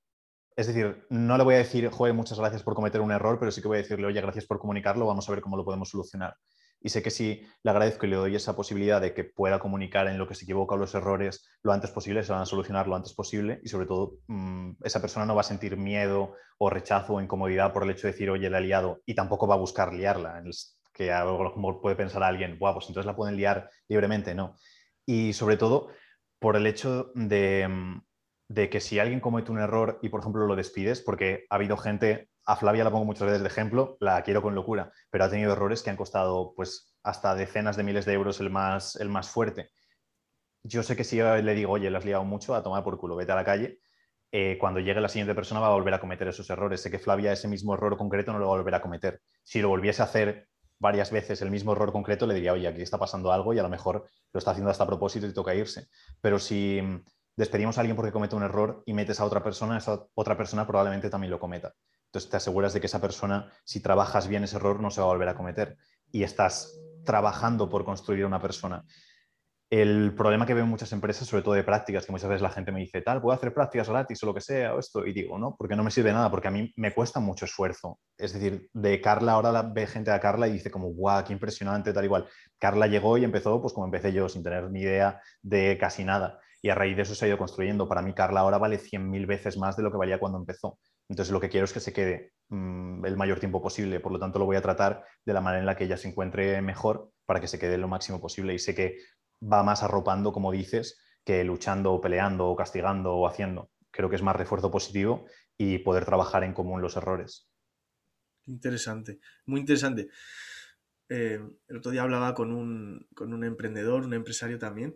es 0.55 0.67
decir, 0.67 1.07
no 1.09 1.39
le 1.39 1.45
voy 1.45 1.55
a 1.55 1.59
decir, 1.59 1.89
joder, 1.89 2.13
muchas 2.13 2.39
gracias 2.39 2.63
por 2.63 2.75
cometer 2.75 3.01
un 3.01 3.13
error, 3.13 3.39
pero 3.39 3.51
sí 3.51 3.63
que 3.63 3.69
voy 3.69 3.79
a 3.79 3.83
decirle, 3.83 4.07
oye, 4.07 4.21
gracias 4.21 4.45
por 4.45 4.59
comunicarlo, 4.59 5.07
vamos 5.07 5.27
a 5.27 5.33
ver 5.33 5.41
cómo 5.41 5.57
lo 5.57 5.65
podemos 5.65 5.89
solucionar. 5.89 6.37
Y 6.83 6.89
sé 6.89 7.03
que 7.03 7.11
si 7.11 7.47
le 7.63 7.71
agradezco 7.71 8.07
y 8.07 8.11
le 8.11 8.17
doy 8.17 8.35
esa 8.35 8.57
posibilidad 8.57 9.01
de 9.01 9.13
que 9.13 9.25
pueda 9.25 9.59
comunicar 9.59 10.07
en 10.09 10.19
lo 10.19 10.27
que 10.27 10.35
se 10.35 10.45
equivoca 10.45 10.75
o 10.75 10.79
los 10.79 10.95
errores 10.95 11.49
lo 11.63 11.73
antes 11.73 11.91
posible, 11.91 12.23
se 12.23 12.33
van 12.33 12.43
a 12.43 12.47
solucionar 12.47 12.89
lo 12.89 12.97
antes 12.97 13.13
posible 13.13 13.61
y 13.63 13.69
sobre 13.69 13.87
todo 13.87 14.15
mm, 14.29 14.73
esa 14.85 15.01
persona 15.01 15.27
no 15.27 15.35
va 15.35 15.43
a 15.43 15.45
sentir 15.45 15.77
miedo 15.77 16.35
o 16.59 16.71
rechazo 16.71 17.15
o 17.15 17.21
incomodidad 17.21 17.73
por 17.73 17.83
el 17.83 17.91
hecho 17.91 18.07
de 18.07 18.13
decir, 18.13 18.31
oye, 18.31 18.49
la 18.49 18.59
he 18.59 18.63
liado 18.63 19.03
y 19.05 19.15
tampoco 19.15 19.47
va 19.47 19.55
a 19.55 19.59
buscar 19.59 19.93
liarla, 19.93 20.43
que 20.93 21.13
a 21.13 21.25
lo 21.25 21.39
mejor 21.57 21.81
puede 21.81 21.97
pensar 21.97 22.23
alguien, 22.23 22.59
Buah, 22.59 22.75
pues 22.75 22.87
entonces 22.89 23.07
la 23.07 23.17
pueden 23.17 23.37
liar 23.37 23.71
libremente, 23.89 24.35
no. 24.35 24.57
Y 25.07 25.33
sobre 25.33 25.57
todo 25.57 25.89
por 26.39 26.57
el 26.57 26.67
hecho 26.67 27.13
de, 27.15 27.69
mm, 27.69 28.03
de 28.49 28.69
que 28.69 28.81
si 28.81 28.99
alguien 28.99 29.21
comete 29.21 29.53
un 29.53 29.61
error 29.61 29.99
y, 30.03 30.09
por 30.09 30.21
ejemplo, 30.21 30.47
lo 30.47 30.57
despides, 30.57 31.01
porque 31.01 31.47
ha 31.51 31.55
habido 31.55 31.77
gente 31.77 32.31
a 32.51 32.57
Flavia 32.57 32.83
la 32.83 32.91
pongo 32.91 33.05
muchas 33.05 33.27
veces 33.27 33.43
de 33.43 33.47
ejemplo, 33.47 33.97
la 34.01 34.23
quiero 34.23 34.43
con 34.43 34.57
locura, 34.57 34.91
pero 35.09 35.25
ha 35.25 35.31
tenido 35.31 35.53
errores 35.53 35.83
que 35.85 35.91
han 35.91 35.97
costado 35.97 36.53
pues 36.57 36.97
hasta 37.05 37.37
decenas 37.37 37.77
de 37.77 37.85
miles 37.85 38.07
de 38.07 38.13
euros 38.13 38.41
el 38.41 38.51
más, 38.51 38.97
el 38.97 39.09
más 39.09 39.31
fuerte. 39.31 39.71
Yo 40.65 40.83
sé 40.83 40.97
que 40.97 41.05
si 41.05 41.17
le 41.21 41.55
digo, 41.55 41.73
oye, 41.73 41.89
le 41.91 41.97
has 41.97 42.05
liado 42.05 42.25
mucho, 42.25 42.55
a 42.57 42.63
tomar 42.63 42.83
por 42.83 42.99
culo, 42.99 43.15
vete 43.15 43.31
a 43.31 43.37
la 43.37 43.45
calle, 43.45 43.79
eh, 44.33 44.59
cuando 44.59 44.81
llegue 44.81 45.01
la 45.01 45.09
siguiente 45.09 45.35
persona 45.35 45.61
va 45.61 45.69
a 45.69 45.75
volver 45.75 45.95
a 45.95 46.01
cometer 46.01 46.27
esos 46.27 46.51
errores. 46.51 46.83
Sé 46.83 46.91
que 46.91 46.99
Flavia 46.99 47.33
ese 47.33 47.47
mismo 47.47 47.75
error 47.75 47.97
concreto 47.97 48.33
no 48.33 48.41
lo 48.41 48.49
va 48.49 48.55
a 48.55 48.59
volver 48.59 48.75
a 48.75 48.83
cometer. 48.83 49.21
Si 49.45 49.63
lo 49.63 49.69
volviese 49.69 50.03
a 50.03 50.07
hacer 50.07 50.49
varias 50.81 51.13
veces 51.13 51.43
el 51.43 51.53
mismo 51.53 51.73
error 51.73 51.93
concreto, 51.93 52.27
le 52.27 52.35
diría, 52.35 52.53
oye, 52.53 52.67
aquí 52.67 52.83
está 52.83 52.99
pasando 52.99 53.31
algo 53.31 53.55
y 53.55 53.61
a 53.61 53.63
lo 53.63 53.69
mejor 53.69 54.09
lo 54.33 54.39
está 54.39 54.51
haciendo 54.51 54.73
hasta 54.73 54.83
a 54.83 54.89
propósito 54.89 55.27
y 55.27 55.33
toca 55.33 55.55
irse. 55.55 55.87
Pero 56.21 56.41
si 56.41 56.81
despedimos 57.37 57.79
a 57.79 57.83
alguien 57.83 57.97
porque 57.97 58.13
comete 58.13 58.35
un 58.35 58.43
error 58.43 58.83
y 58.87 58.93
metes 58.93 59.21
a 59.21 59.25
otra 59.25 59.43
persona, 59.43 59.79
esa 59.79 60.05
otra 60.15 60.37
persona 60.37 60.67
probablemente 60.67 61.11
también 61.11 61.31
lo 61.31 61.39
cometa. 61.39 61.75
Entonces 62.11 62.29
te 62.29 62.39
aseguras 62.39 62.73
de 62.73 62.81
que 62.81 62.87
esa 62.87 63.01
persona, 63.01 63.53
si 63.65 63.81
trabajas 63.81 64.27
bien 64.27 64.43
ese 64.43 64.57
error, 64.57 64.81
no 64.81 64.91
se 64.91 65.01
va 65.01 65.07
a 65.07 65.11
volver 65.11 65.29
a 65.29 65.37
cometer. 65.37 65.77
Y 66.11 66.25
estás 66.25 66.77
trabajando 67.05 67.71
por 67.71 67.85
construir 67.85 68.27
una 68.27 68.41
persona. 68.41 68.85
El 69.71 70.13
problema 70.17 70.45
que 70.45 70.55
veo 70.55 70.65
en 70.65 70.71
muchas 70.71 70.91
empresas, 70.91 71.29
sobre 71.29 71.45
todo 71.45 71.55
de 71.55 71.63
prácticas, 71.63 72.05
que 72.05 72.11
muchas 72.11 72.29
veces 72.29 72.43
la 72.43 72.51
gente 72.51 72.73
me 72.73 72.81
dice, 72.81 73.01
tal, 73.03 73.23
puedo 73.23 73.37
hacer 73.37 73.55
prácticas 73.55 73.89
gratis 73.89 74.21
o 74.25 74.27
lo 74.27 74.35
que 74.35 74.41
sea, 74.41 74.75
o 74.75 74.81
esto, 74.81 75.07
y 75.07 75.13
digo, 75.13 75.39
no, 75.39 75.55
porque 75.57 75.77
no 75.77 75.85
me 75.85 75.93
sirve 75.93 76.13
nada, 76.13 76.29
porque 76.29 76.49
a 76.49 76.51
mí 76.51 76.73
me 76.75 76.93
cuesta 76.93 77.21
mucho 77.21 77.45
esfuerzo. 77.45 78.01
Es 78.19 78.33
decir, 78.33 78.69
de 78.73 79.01
Carla, 79.01 79.35
ahora 79.35 79.53
la 79.53 79.63
ve 79.63 79.87
gente 79.87 80.11
a 80.11 80.19
Carla 80.19 80.49
y 80.49 80.53
dice 80.55 80.73
como, 80.73 80.89
guau, 80.89 81.25
qué 81.25 81.33
impresionante, 81.33 81.93
tal 81.93 82.05
igual. 82.05 82.27
Carla 82.59 82.89
llegó 82.89 83.17
y 83.17 83.23
empezó, 83.23 83.63
pues 83.63 83.73
como 83.73 83.87
empecé 83.87 84.13
yo, 84.13 84.29
sin 84.29 84.43
tener 84.43 84.69
ni 84.73 84.81
idea 84.81 85.21
de 85.43 85.79
casi 85.79 86.03
nada. 86.03 86.41
Y 86.61 86.71
a 86.71 86.75
raíz 86.75 86.97
de 86.97 87.03
eso 87.03 87.15
se 87.15 87.27
ha 87.27 87.29
ido 87.29 87.39
construyendo. 87.39 87.89
Para 87.89 88.03
mí, 88.03 88.13
Carla 88.13 88.41
ahora 88.41 88.59
vale 88.59 88.81
100.000 88.81 89.25
veces 89.25 89.57
más 89.57 89.77
de 89.77 89.85
lo 89.85 89.93
que 89.93 89.99
valía 89.99 90.19
cuando 90.19 90.39
empezó. 90.39 90.81
Entonces, 91.11 91.33
lo 91.33 91.41
que 91.41 91.49
quiero 91.49 91.65
es 91.65 91.73
que 91.73 91.81
se 91.81 91.93
quede 91.93 92.35
mm, 92.51 93.05
el 93.05 93.17
mayor 93.17 93.41
tiempo 93.41 93.61
posible. 93.61 93.99
Por 93.99 94.13
lo 94.13 94.21
tanto, 94.21 94.39
lo 94.39 94.47
voy 94.47 94.55
a 94.55 94.63
tratar 94.63 95.05
de 95.27 95.33
la 95.33 95.41
manera 95.41 95.59
en 95.59 95.67
la 95.67 95.77
que 95.77 95.85
ella 95.85 95.97
se 95.97 96.09
encuentre 96.09 96.63
mejor 96.63 97.13
para 97.27 97.41
que 97.41 97.49
se 97.49 97.59
quede 97.59 97.79
lo 97.79 97.89
máximo 97.89 98.21
posible. 98.21 98.55
Y 98.55 98.61
sé 98.61 98.77
que 98.77 98.99
va 99.43 99.65
más 99.65 99.83
arropando, 99.83 100.33
como 100.33 100.53
dices, 100.53 101.01
que 101.25 101.43
luchando 101.43 101.93
o 101.93 102.01
peleando 102.01 102.47
o 102.47 102.55
castigando 102.55 103.13
o 103.17 103.27
haciendo. 103.27 103.73
Creo 103.91 104.09
que 104.09 104.15
es 104.15 104.23
más 104.23 104.37
refuerzo 104.37 104.71
positivo 104.71 105.27
y 105.59 105.79
poder 105.79 106.05
trabajar 106.05 106.45
en 106.45 106.55
común 106.55 106.81
los 106.81 106.97
errores. 106.97 107.51
Interesante, 108.47 109.19
muy 109.47 109.61
interesante. 109.61 110.11
Eh, 111.09 111.41
el 111.67 111.77
otro 111.77 111.91
día 111.91 112.03
hablaba 112.03 112.35
con 112.35 112.53
un, 112.53 113.09
con 113.17 113.35
un 113.35 113.43
emprendedor, 113.43 114.05
un 114.05 114.15
empresario 114.15 114.61
también, 114.61 114.95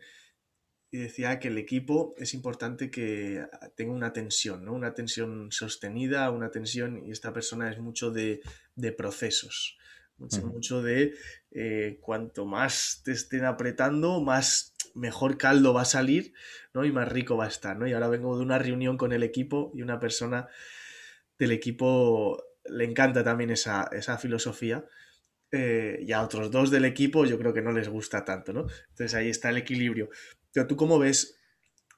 y 0.94 0.98
decía 0.98 1.40
que 1.40 1.48
el 1.48 1.58
equipo 1.58 2.14
es 2.18 2.34
importante 2.34 2.88
que 2.88 3.44
tenga 3.74 3.92
una 3.92 4.12
tensión, 4.12 4.64
¿no? 4.64 4.74
Una 4.74 4.94
tensión 4.94 5.50
sostenida, 5.50 6.30
una 6.30 6.52
tensión, 6.52 7.04
y 7.04 7.10
esta 7.10 7.32
persona 7.32 7.68
es 7.68 7.80
mucho 7.80 8.12
de, 8.12 8.40
procesos, 8.96 9.76
mucho, 10.18 10.82
de 10.82 11.14
eh, 11.50 11.98
cuanto 12.00 12.46
más 12.46 13.02
te 13.04 13.10
estén 13.10 13.44
apretando, 13.44 14.20
más 14.20 14.72
mejor 14.94 15.36
caldo 15.36 15.74
va 15.74 15.82
a 15.82 15.84
salir, 15.84 16.32
¿no? 16.72 16.84
Y 16.84 16.92
más 16.92 17.08
rico 17.08 17.36
va 17.36 17.46
a 17.46 17.48
estar, 17.48 17.76
¿no? 17.76 17.88
Y 17.88 17.92
ahora 17.92 18.06
vengo 18.06 18.36
de 18.36 18.44
una 18.44 18.60
reunión 18.60 18.96
con 18.96 19.12
el 19.12 19.24
equipo 19.24 19.72
y 19.74 19.82
una 19.82 19.98
persona 19.98 20.46
del 21.40 21.50
equipo 21.50 22.40
le 22.66 22.84
encanta 22.84 23.24
también 23.24 23.50
esa, 23.50 23.90
filosofía. 24.20 24.84
Eh, 25.50 25.98
y 26.06 26.12
a 26.12 26.22
otros 26.22 26.52
dos 26.52 26.70
del 26.70 26.84
equipo 26.84 27.26
yo 27.26 27.38
creo 27.38 27.52
que 27.52 27.62
no 27.62 27.72
les 27.72 27.88
gusta 27.88 28.24
tanto, 28.24 28.52
¿no? 28.52 28.66
Entonces 28.90 29.14
ahí 29.14 29.28
está 29.28 29.50
el 29.50 29.56
equilibrio. 29.56 30.08
Pero 30.54 30.68
tú 30.68 30.76
cómo 30.76 30.98
ves 30.98 31.36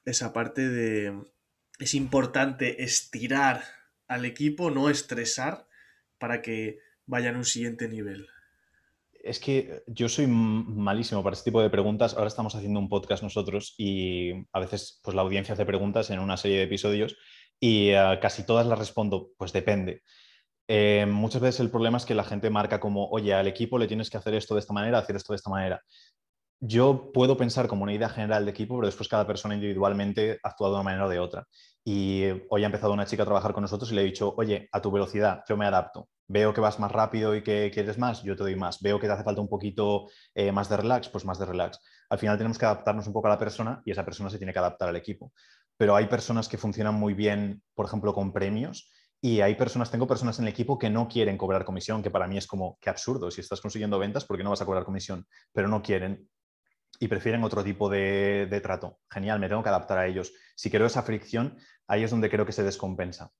esa 0.03 0.33
parte 0.33 0.67
de... 0.67 1.13
Es 1.79 1.93
importante 1.93 2.83
estirar 2.83 3.63
al 4.07 4.25
equipo, 4.25 4.71
no 4.71 4.89
estresar 4.89 5.67
para 6.17 6.41
que 6.41 6.79
vayan 7.05 7.35
a 7.35 7.37
un 7.37 7.45
siguiente 7.45 7.87
nivel. 7.87 8.27
Es 9.11 9.39
que 9.39 9.83
yo 9.85 10.09
soy 10.09 10.25
malísimo 10.25 11.23
para 11.23 11.35
este 11.35 11.51
tipo 11.51 11.61
de 11.61 11.69
preguntas. 11.69 12.15
Ahora 12.15 12.29
estamos 12.29 12.55
haciendo 12.55 12.79
un 12.79 12.89
podcast 12.89 13.21
nosotros 13.21 13.75
y 13.77 14.31
a 14.51 14.59
veces 14.59 14.99
pues, 15.03 15.15
la 15.15 15.21
audiencia 15.21 15.53
hace 15.53 15.65
preguntas 15.65 16.09
en 16.09 16.19
una 16.19 16.37
serie 16.37 16.57
de 16.57 16.63
episodios 16.63 17.15
Y 17.59 17.89
eh, 17.89 18.19
casi 18.21 18.43
todas 18.43 18.65
las 18.65 18.79
respondo, 18.79 19.33
pues 19.37 19.53
depende. 19.53 20.01
Eh, 20.67 21.05
muchas 21.07 21.41
veces 21.41 21.59
el 21.59 21.69
problema 21.69 21.97
es 21.97 22.05
que 22.05 22.15
la 22.15 22.23
gente 22.23 22.49
marca 22.49 22.79
como, 22.79 23.07
oye, 23.09 23.33
al 23.33 23.47
equipo 23.47 23.77
le 23.77 23.87
tienes 23.87 24.09
que 24.09 24.17
hacer 24.17 24.33
esto 24.33 24.55
de 24.55 24.61
esta 24.61 24.73
manera, 24.73 24.97
hacer 24.97 25.15
esto 25.15 25.33
de 25.33 25.37
esta 25.37 25.49
manera. 25.51 25.81
Yo 26.59 27.11
puedo 27.13 27.37
pensar 27.37 27.67
como 27.67 27.83
una 27.83 27.93
idea 27.93 28.09
general 28.09 28.45
de 28.45 28.51
equipo, 28.51 28.75
pero 28.75 28.87
después 28.87 29.07
cada 29.07 29.27
persona 29.27 29.53
individualmente 29.53 30.39
actúa 30.41 30.69
de 30.69 30.73
una 30.73 30.83
manera 30.83 31.05
o 31.05 31.09
de 31.09 31.19
otra. 31.19 31.45
Y 31.85 32.23
hoy 32.49 32.63
ha 32.63 32.65
empezado 32.65 32.93
una 32.93 33.05
chica 33.05 33.23
a 33.23 33.25
trabajar 33.27 33.53
con 33.53 33.61
nosotros 33.61 33.91
y 33.91 33.95
le 33.95 34.01
he 34.01 34.05
dicho, 34.05 34.33
oye, 34.35 34.67
a 34.71 34.81
tu 34.81 34.89
velocidad, 34.89 35.43
yo 35.47 35.55
me 35.55 35.67
adapto. 35.67 36.09
Veo 36.27 36.53
que 36.53 36.59
vas 36.59 36.79
más 36.79 36.91
rápido 36.91 37.35
y 37.35 37.43
que 37.43 37.69
quieres 37.71 37.99
más, 37.99 38.23
yo 38.23 38.35
te 38.35 38.43
doy 38.43 38.55
más. 38.55 38.81
Veo 38.81 38.99
que 38.99 39.05
te 39.05 39.13
hace 39.13 39.23
falta 39.23 39.39
un 39.39 39.47
poquito 39.47 40.07
eh, 40.33 40.51
más 40.51 40.67
de 40.67 40.77
relax, 40.77 41.09
pues 41.09 41.25
más 41.25 41.37
de 41.37 41.45
relax. 41.45 41.79
Al 42.09 42.17
final 42.17 42.37
tenemos 42.37 42.57
que 42.57 42.65
adaptarnos 42.65 43.05
un 43.05 43.13
poco 43.13 43.27
a 43.27 43.31
la 43.31 43.37
persona 43.37 43.81
y 43.85 43.91
esa 43.91 44.03
persona 44.03 44.29
se 44.31 44.37
tiene 44.37 44.51
que 44.51 44.59
adaptar 44.59 44.89
al 44.89 44.95
equipo. 44.95 45.31
Pero 45.77 45.95
hay 45.95 46.07
personas 46.07 46.49
que 46.49 46.57
funcionan 46.57 46.95
muy 46.95 47.13
bien, 47.13 47.61
por 47.75 47.85
ejemplo, 47.85 48.13
con 48.13 48.33
premios 48.33 48.89
y 49.21 49.41
hay 49.41 49.55
personas, 49.55 49.91
tengo 49.91 50.07
personas 50.07 50.39
en 50.39 50.45
el 50.45 50.49
equipo 50.49 50.77
que 50.77 50.89
no 50.89 51.07
quieren 51.07 51.37
cobrar 51.37 51.65
comisión, 51.65 52.01
que 52.01 52.11
para 52.11 52.27
mí 52.27 52.37
es 52.37 52.47
como, 52.47 52.77
qué 52.81 52.89
absurdo, 52.89 53.31
si 53.31 53.41
estás 53.41 53.61
consiguiendo 53.61 53.99
ventas, 53.99 54.25
¿por 54.25 54.37
qué 54.37 54.43
no 54.43 54.49
vas 54.49 54.61
a 54.61 54.65
cobrar 54.65 54.85
comisión? 54.85 55.25
Pero 55.53 55.67
no 55.67 55.81
quieren 55.81 56.27
y 56.99 57.07
prefieren 57.07 57.43
otro 57.43 57.63
tipo 57.63 57.89
de, 57.89 58.47
de 58.49 58.61
trato. 58.61 58.99
Genial, 59.09 59.39
me 59.39 59.49
tengo 59.49 59.63
que 59.63 59.69
adaptar 59.69 59.97
a 59.97 60.07
ellos. 60.07 60.33
Si 60.55 60.69
quiero 60.69 60.85
esa 60.85 61.03
fricción, 61.03 61.57
ahí 61.87 62.03
es 62.03 62.11
donde 62.11 62.29
creo 62.29 62.45
que 62.45 62.51
se 62.51 62.63
descompensa 62.63 63.31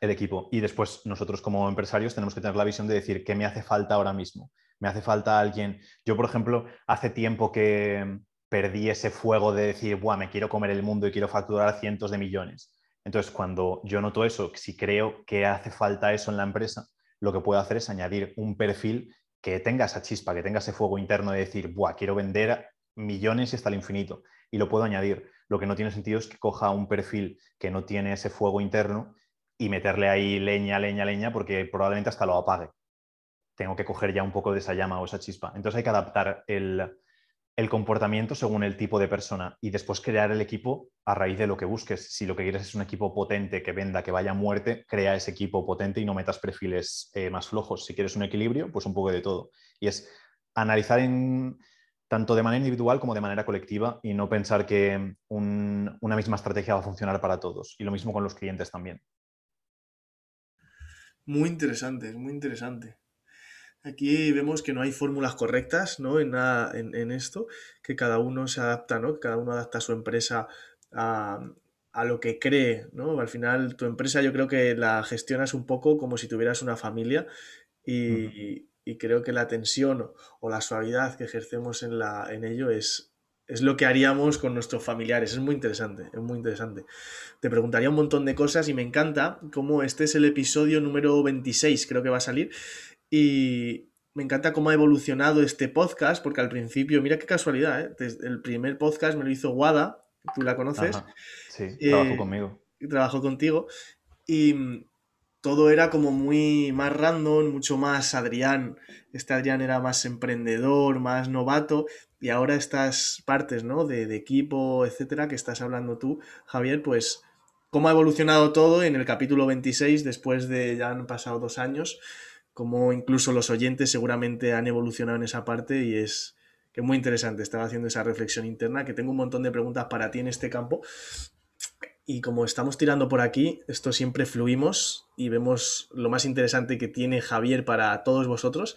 el 0.00 0.10
equipo. 0.10 0.48
Y 0.52 0.60
después 0.60 1.02
nosotros 1.04 1.40
como 1.42 1.68
empresarios 1.68 2.14
tenemos 2.14 2.34
que 2.34 2.40
tener 2.40 2.56
la 2.56 2.64
visión 2.64 2.86
de 2.86 2.94
decir 2.94 3.24
qué 3.24 3.34
me 3.34 3.44
hace 3.44 3.62
falta 3.62 3.94
ahora 3.94 4.12
mismo. 4.12 4.50
Me 4.80 4.88
hace 4.88 5.02
falta 5.02 5.40
alguien. 5.40 5.80
Yo, 6.04 6.16
por 6.16 6.24
ejemplo, 6.24 6.66
hace 6.86 7.10
tiempo 7.10 7.50
que 7.50 8.20
perdí 8.48 8.88
ese 8.88 9.10
fuego 9.10 9.52
de 9.52 9.68
decir, 9.68 9.96
Buah, 9.96 10.16
me 10.16 10.30
quiero 10.30 10.48
comer 10.48 10.70
el 10.70 10.82
mundo 10.82 11.06
y 11.06 11.12
quiero 11.12 11.28
facturar 11.28 11.78
cientos 11.80 12.10
de 12.10 12.18
millones. 12.18 12.72
Entonces, 13.04 13.32
cuando 13.32 13.80
yo 13.84 14.00
noto 14.00 14.24
eso, 14.24 14.52
si 14.54 14.76
creo 14.76 15.24
que 15.26 15.46
hace 15.46 15.70
falta 15.70 16.12
eso 16.12 16.30
en 16.30 16.36
la 16.36 16.42
empresa, 16.44 16.86
lo 17.20 17.32
que 17.32 17.40
puedo 17.40 17.60
hacer 17.60 17.78
es 17.78 17.90
añadir 17.90 18.34
un 18.36 18.56
perfil 18.56 19.14
que 19.40 19.60
tenga 19.60 19.86
esa 19.86 20.02
chispa, 20.02 20.34
que 20.34 20.42
tenga 20.42 20.58
ese 20.58 20.72
fuego 20.72 20.98
interno 20.98 21.32
de 21.32 21.40
decir, 21.40 21.68
Buah, 21.68 21.94
quiero 21.94 22.14
vender 22.14 22.68
millones 22.96 23.52
y 23.52 23.56
hasta 23.56 23.68
el 23.68 23.76
infinito. 23.76 24.22
Y 24.50 24.58
lo 24.58 24.68
puedo 24.68 24.84
añadir. 24.84 25.30
Lo 25.48 25.58
que 25.58 25.66
no 25.66 25.76
tiene 25.76 25.90
sentido 25.90 26.18
es 26.18 26.26
que 26.26 26.38
coja 26.38 26.70
un 26.70 26.88
perfil 26.88 27.38
que 27.58 27.70
no 27.70 27.84
tiene 27.84 28.12
ese 28.12 28.30
fuego 28.30 28.60
interno 28.60 29.14
y 29.56 29.68
meterle 29.68 30.08
ahí 30.08 30.38
leña, 30.38 30.78
leña, 30.78 31.04
leña, 31.04 31.32
porque 31.32 31.64
probablemente 31.64 32.10
hasta 32.10 32.26
lo 32.26 32.34
apague. 32.34 32.70
Tengo 33.56 33.76
que 33.76 33.84
coger 33.84 34.12
ya 34.12 34.22
un 34.22 34.32
poco 34.32 34.52
de 34.52 34.60
esa 34.60 34.74
llama 34.74 35.00
o 35.00 35.04
esa 35.04 35.18
chispa. 35.18 35.52
Entonces 35.54 35.78
hay 35.78 35.82
que 35.82 35.90
adaptar 35.90 36.44
el, 36.46 36.98
el 37.58 37.68
comportamiento 37.68 38.36
según 38.36 38.62
el 38.62 38.76
tipo 38.76 39.00
de 39.00 39.08
persona 39.08 39.58
y 39.60 39.70
después 39.70 40.00
crear 40.00 40.30
el 40.30 40.40
equipo 40.40 40.90
a 41.04 41.16
raíz 41.16 41.38
de 41.38 41.48
lo 41.48 41.56
que 41.56 41.64
busques. 41.64 42.14
Si 42.14 42.24
lo 42.24 42.36
que 42.36 42.44
quieres 42.44 42.62
es 42.62 42.76
un 42.76 42.82
equipo 42.82 43.12
potente 43.12 43.64
que 43.64 43.72
venda, 43.72 44.04
que 44.04 44.12
vaya 44.12 44.30
a 44.30 44.34
muerte, 44.34 44.84
crea 44.86 45.16
ese 45.16 45.32
equipo 45.32 45.66
potente 45.66 46.00
y 46.00 46.04
no 46.04 46.14
metas 46.14 46.38
perfiles 46.38 47.10
eh, 47.14 47.30
más 47.30 47.48
flojos. 47.48 47.84
Si 47.84 47.96
quieres 47.96 48.14
un 48.14 48.22
equilibrio, 48.22 48.70
pues 48.70 48.86
un 48.86 48.94
poco 48.94 49.10
de 49.10 49.22
todo. 49.22 49.50
Y 49.80 49.88
es 49.88 50.08
analizar 50.54 51.00
en, 51.00 51.58
tanto 52.06 52.36
de 52.36 52.44
manera 52.44 52.58
individual 52.58 53.00
como 53.00 53.12
de 53.12 53.22
manera 53.22 53.44
colectiva 53.44 53.98
y 54.04 54.14
no 54.14 54.28
pensar 54.28 54.64
que 54.64 55.16
una 55.26 56.14
misma 56.14 56.36
estrategia 56.36 56.74
va 56.74 56.80
a 56.80 56.84
funcionar 56.84 57.20
para 57.20 57.40
todos. 57.40 57.74
Y 57.80 57.82
lo 57.82 57.90
mismo 57.90 58.12
con 58.12 58.22
los 58.22 58.36
clientes 58.36 58.70
también. 58.70 59.02
Muy 61.26 61.48
interesante, 61.48 62.12
muy 62.12 62.34
interesante. 62.34 62.97
Aquí 63.88 64.32
vemos 64.32 64.62
que 64.62 64.74
no 64.74 64.82
hay 64.82 64.92
fórmulas 64.92 65.34
correctas, 65.34 65.98
¿no? 65.98 66.20
En, 66.20 66.32
nada, 66.32 66.78
en, 66.78 67.10
esto, 67.10 67.46
que 67.82 67.96
cada 67.96 68.18
uno 68.18 68.46
se 68.46 68.60
adapta, 68.60 68.98
¿no? 68.98 69.14
Que 69.14 69.20
cada 69.20 69.38
uno 69.38 69.52
adapta 69.52 69.80
su 69.80 69.92
empresa 69.92 70.46
a, 70.92 71.40
lo 72.04 72.20
que 72.20 72.38
cree, 72.38 72.86
¿no? 72.92 73.18
Al 73.18 73.28
final, 73.28 73.76
tu 73.76 73.86
empresa 73.86 74.20
yo 74.20 74.32
creo 74.32 74.46
que 74.46 74.76
la 74.76 75.02
gestionas 75.04 75.54
un 75.54 75.66
poco 75.66 75.96
como 75.96 76.18
si 76.18 76.28
tuvieras 76.28 76.60
una 76.60 76.76
familia 76.76 77.26
y, 77.84 78.68
creo 78.98 79.22
que 79.22 79.32
la 79.32 79.48
tensión 79.48 80.12
o 80.40 80.48
la 80.48 80.60
suavidad 80.60 81.16
que 81.16 81.24
ejercemos 81.24 81.82
en, 81.82 81.98
la, 81.98 82.26
en 82.30 82.44
ello 82.44 82.70
es, 82.70 83.12
es 83.46 83.62
lo 83.62 83.76
que 83.76 83.84
haríamos 83.84 84.38
con 84.38 84.54
nuestros 84.54 84.82
familiares. 84.84 85.32
Es 85.32 85.38
muy 85.38 85.54
interesante, 85.54 86.10
es 86.12 86.20
muy 86.20 86.38
interesante. 86.38 86.84
Te 87.40 87.50
preguntaría 87.50 87.90
un 87.90 87.96
montón 87.96 88.24
de 88.24 88.34
cosas 88.34 88.68
y 88.68 88.74
me 88.74 88.82
encanta 88.82 89.40
cómo 89.52 89.82
este 89.82 90.04
es 90.04 90.14
el 90.14 90.24
episodio 90.24 90.80
número 90.80 91.22
26, 91.22 91.86
creo 91.86 92.02
que 92.02 92.10
va 92.10 92.18
a 92.18 92.20
salir, 92.20 92.50
y 93.10 93.88
me 94.14 94.24
encanta 94.24 94.52
cómo 94.52 94.70
ha 94.70 94.74
evolucionado 94.74 95.42
este 95.42 95.68
podcast, 95.68 96.22
porque 96.22 96.40
al 96.40 96.48
principio, 96.48 97.00
mira 97.02 97.18
qué 97.18 97.26
casualidad, 97.26 97.80
¿eh? 97.80 97.94
el 98.22 98.42
primer 98.42 98.76
podcast 98.76 99.16
me 99.16 99.24
lo 99.24 99.30
hizo 99.30 99.50
Wada, 99.50 100.04
tú 100.34 100.42
la 100.42 100.56
conoces. 100.56 101.00
Sí, 101.48 101.78
trabajó 101.78 102.10
eh, 102.10 102.16
conmigo. 102.16 102.60
Trabajó 102.88 103.22
contigo. 103.22 103.68
Y 104.26 104.54
mm, 104.54 104.86
todo 105.40 105.70
era 105.70 105.90
como 105.90 106.10
muy 106.10 106.72
más 106.72 106.92
random, 106.92 107.52
mucho 107.52 107.76
más 107.78 108.14
Adrián. 108.14 108.76
Este 109.12 109.34
Adrián 109.34 109.60
era 109.60 109.80
más 109.80 110.04
emprendedor, 110.04 110.98
más 110.98 111.28
novato. 111.28 111.86
Y 112.20 112.30
ahora 112.30 112.56
estas 112.56 113.22
partes, 113.24 113.62
¿no? 113.62 113.84
De, 113.84 114.06
de 114.06 114.16
equipo, 114.16 114.84
etcétera, 114.84 115.28
que 115.28 115.36
estás 115.36 115.60
hablando 115.60 115.96
tú, 115.98 116.18
Javier, 116.44 116.82
pues 116.82 117.22
cómo 117.70 117.88
ha 117.88 117.92
evolucionado 117.92 118.52
todo 118.52 118.82
en 118.82 118.96
el 118.96 119.04
capítulo 119.04 119.46
26, 119.46 120.02
después 120.02 120.48
de 120.48 120.76
ya 120.76 120.90
han 120.90 121.06
pasado 121.06 121.38
dos 121.38 121.58
años 121.58 122.00
como 122.58 122.92
incluso 122.92 123.30
los 123.30 123.50
oyentes 123.50 123.88
seguramente 123.88 124.52
han 124.52 124.66
evolucionado 124.66 125.14
en 125.14 125.22
esa 125.22 125.44
parte 125.44 125.84
y 125.84 125.94
es 125.94 126.34
que 126.72 126.82
muy 126.82 126.96
interesante. 126.96 127.44
Estaba 127.44 127.62
haciendo 127.62 127.86
esa 127.86 128.02
reflexión 128.02 128.44
interna, 128.44 128.84
que 128.84 128.94
tengo 128.94 129.12
un 129.12 129.16
montón 129.16 129.44
de 129.44 129.52
preguntas 129.52 129.86
para 129.88 130.10
ti 130.10 130.18
en 130.18 130.26
este 130.26 130.50
campo. 130.50 130.80
Y 132.04 132.20
como 132.20 132.44
estamos 132.44 132.76
tirando 132.76 133.08
por 133.08 133.20
aquí, 133.20 133.60
esto 133.68 133.92
siempre 133.92 134.26
fluimos 134.26 135.06
y 135.16 135.28
vemos 135.28 135.88
lo 135.92 136.10
más 136.10 136.24
interesante 136.24 136.78
que 136.78 136.88
tiene 136.88 137.20
Javier 137.20 137.64
para 137.64 138.02
todos 138.02 138.26
vosotros, 138.26 138.76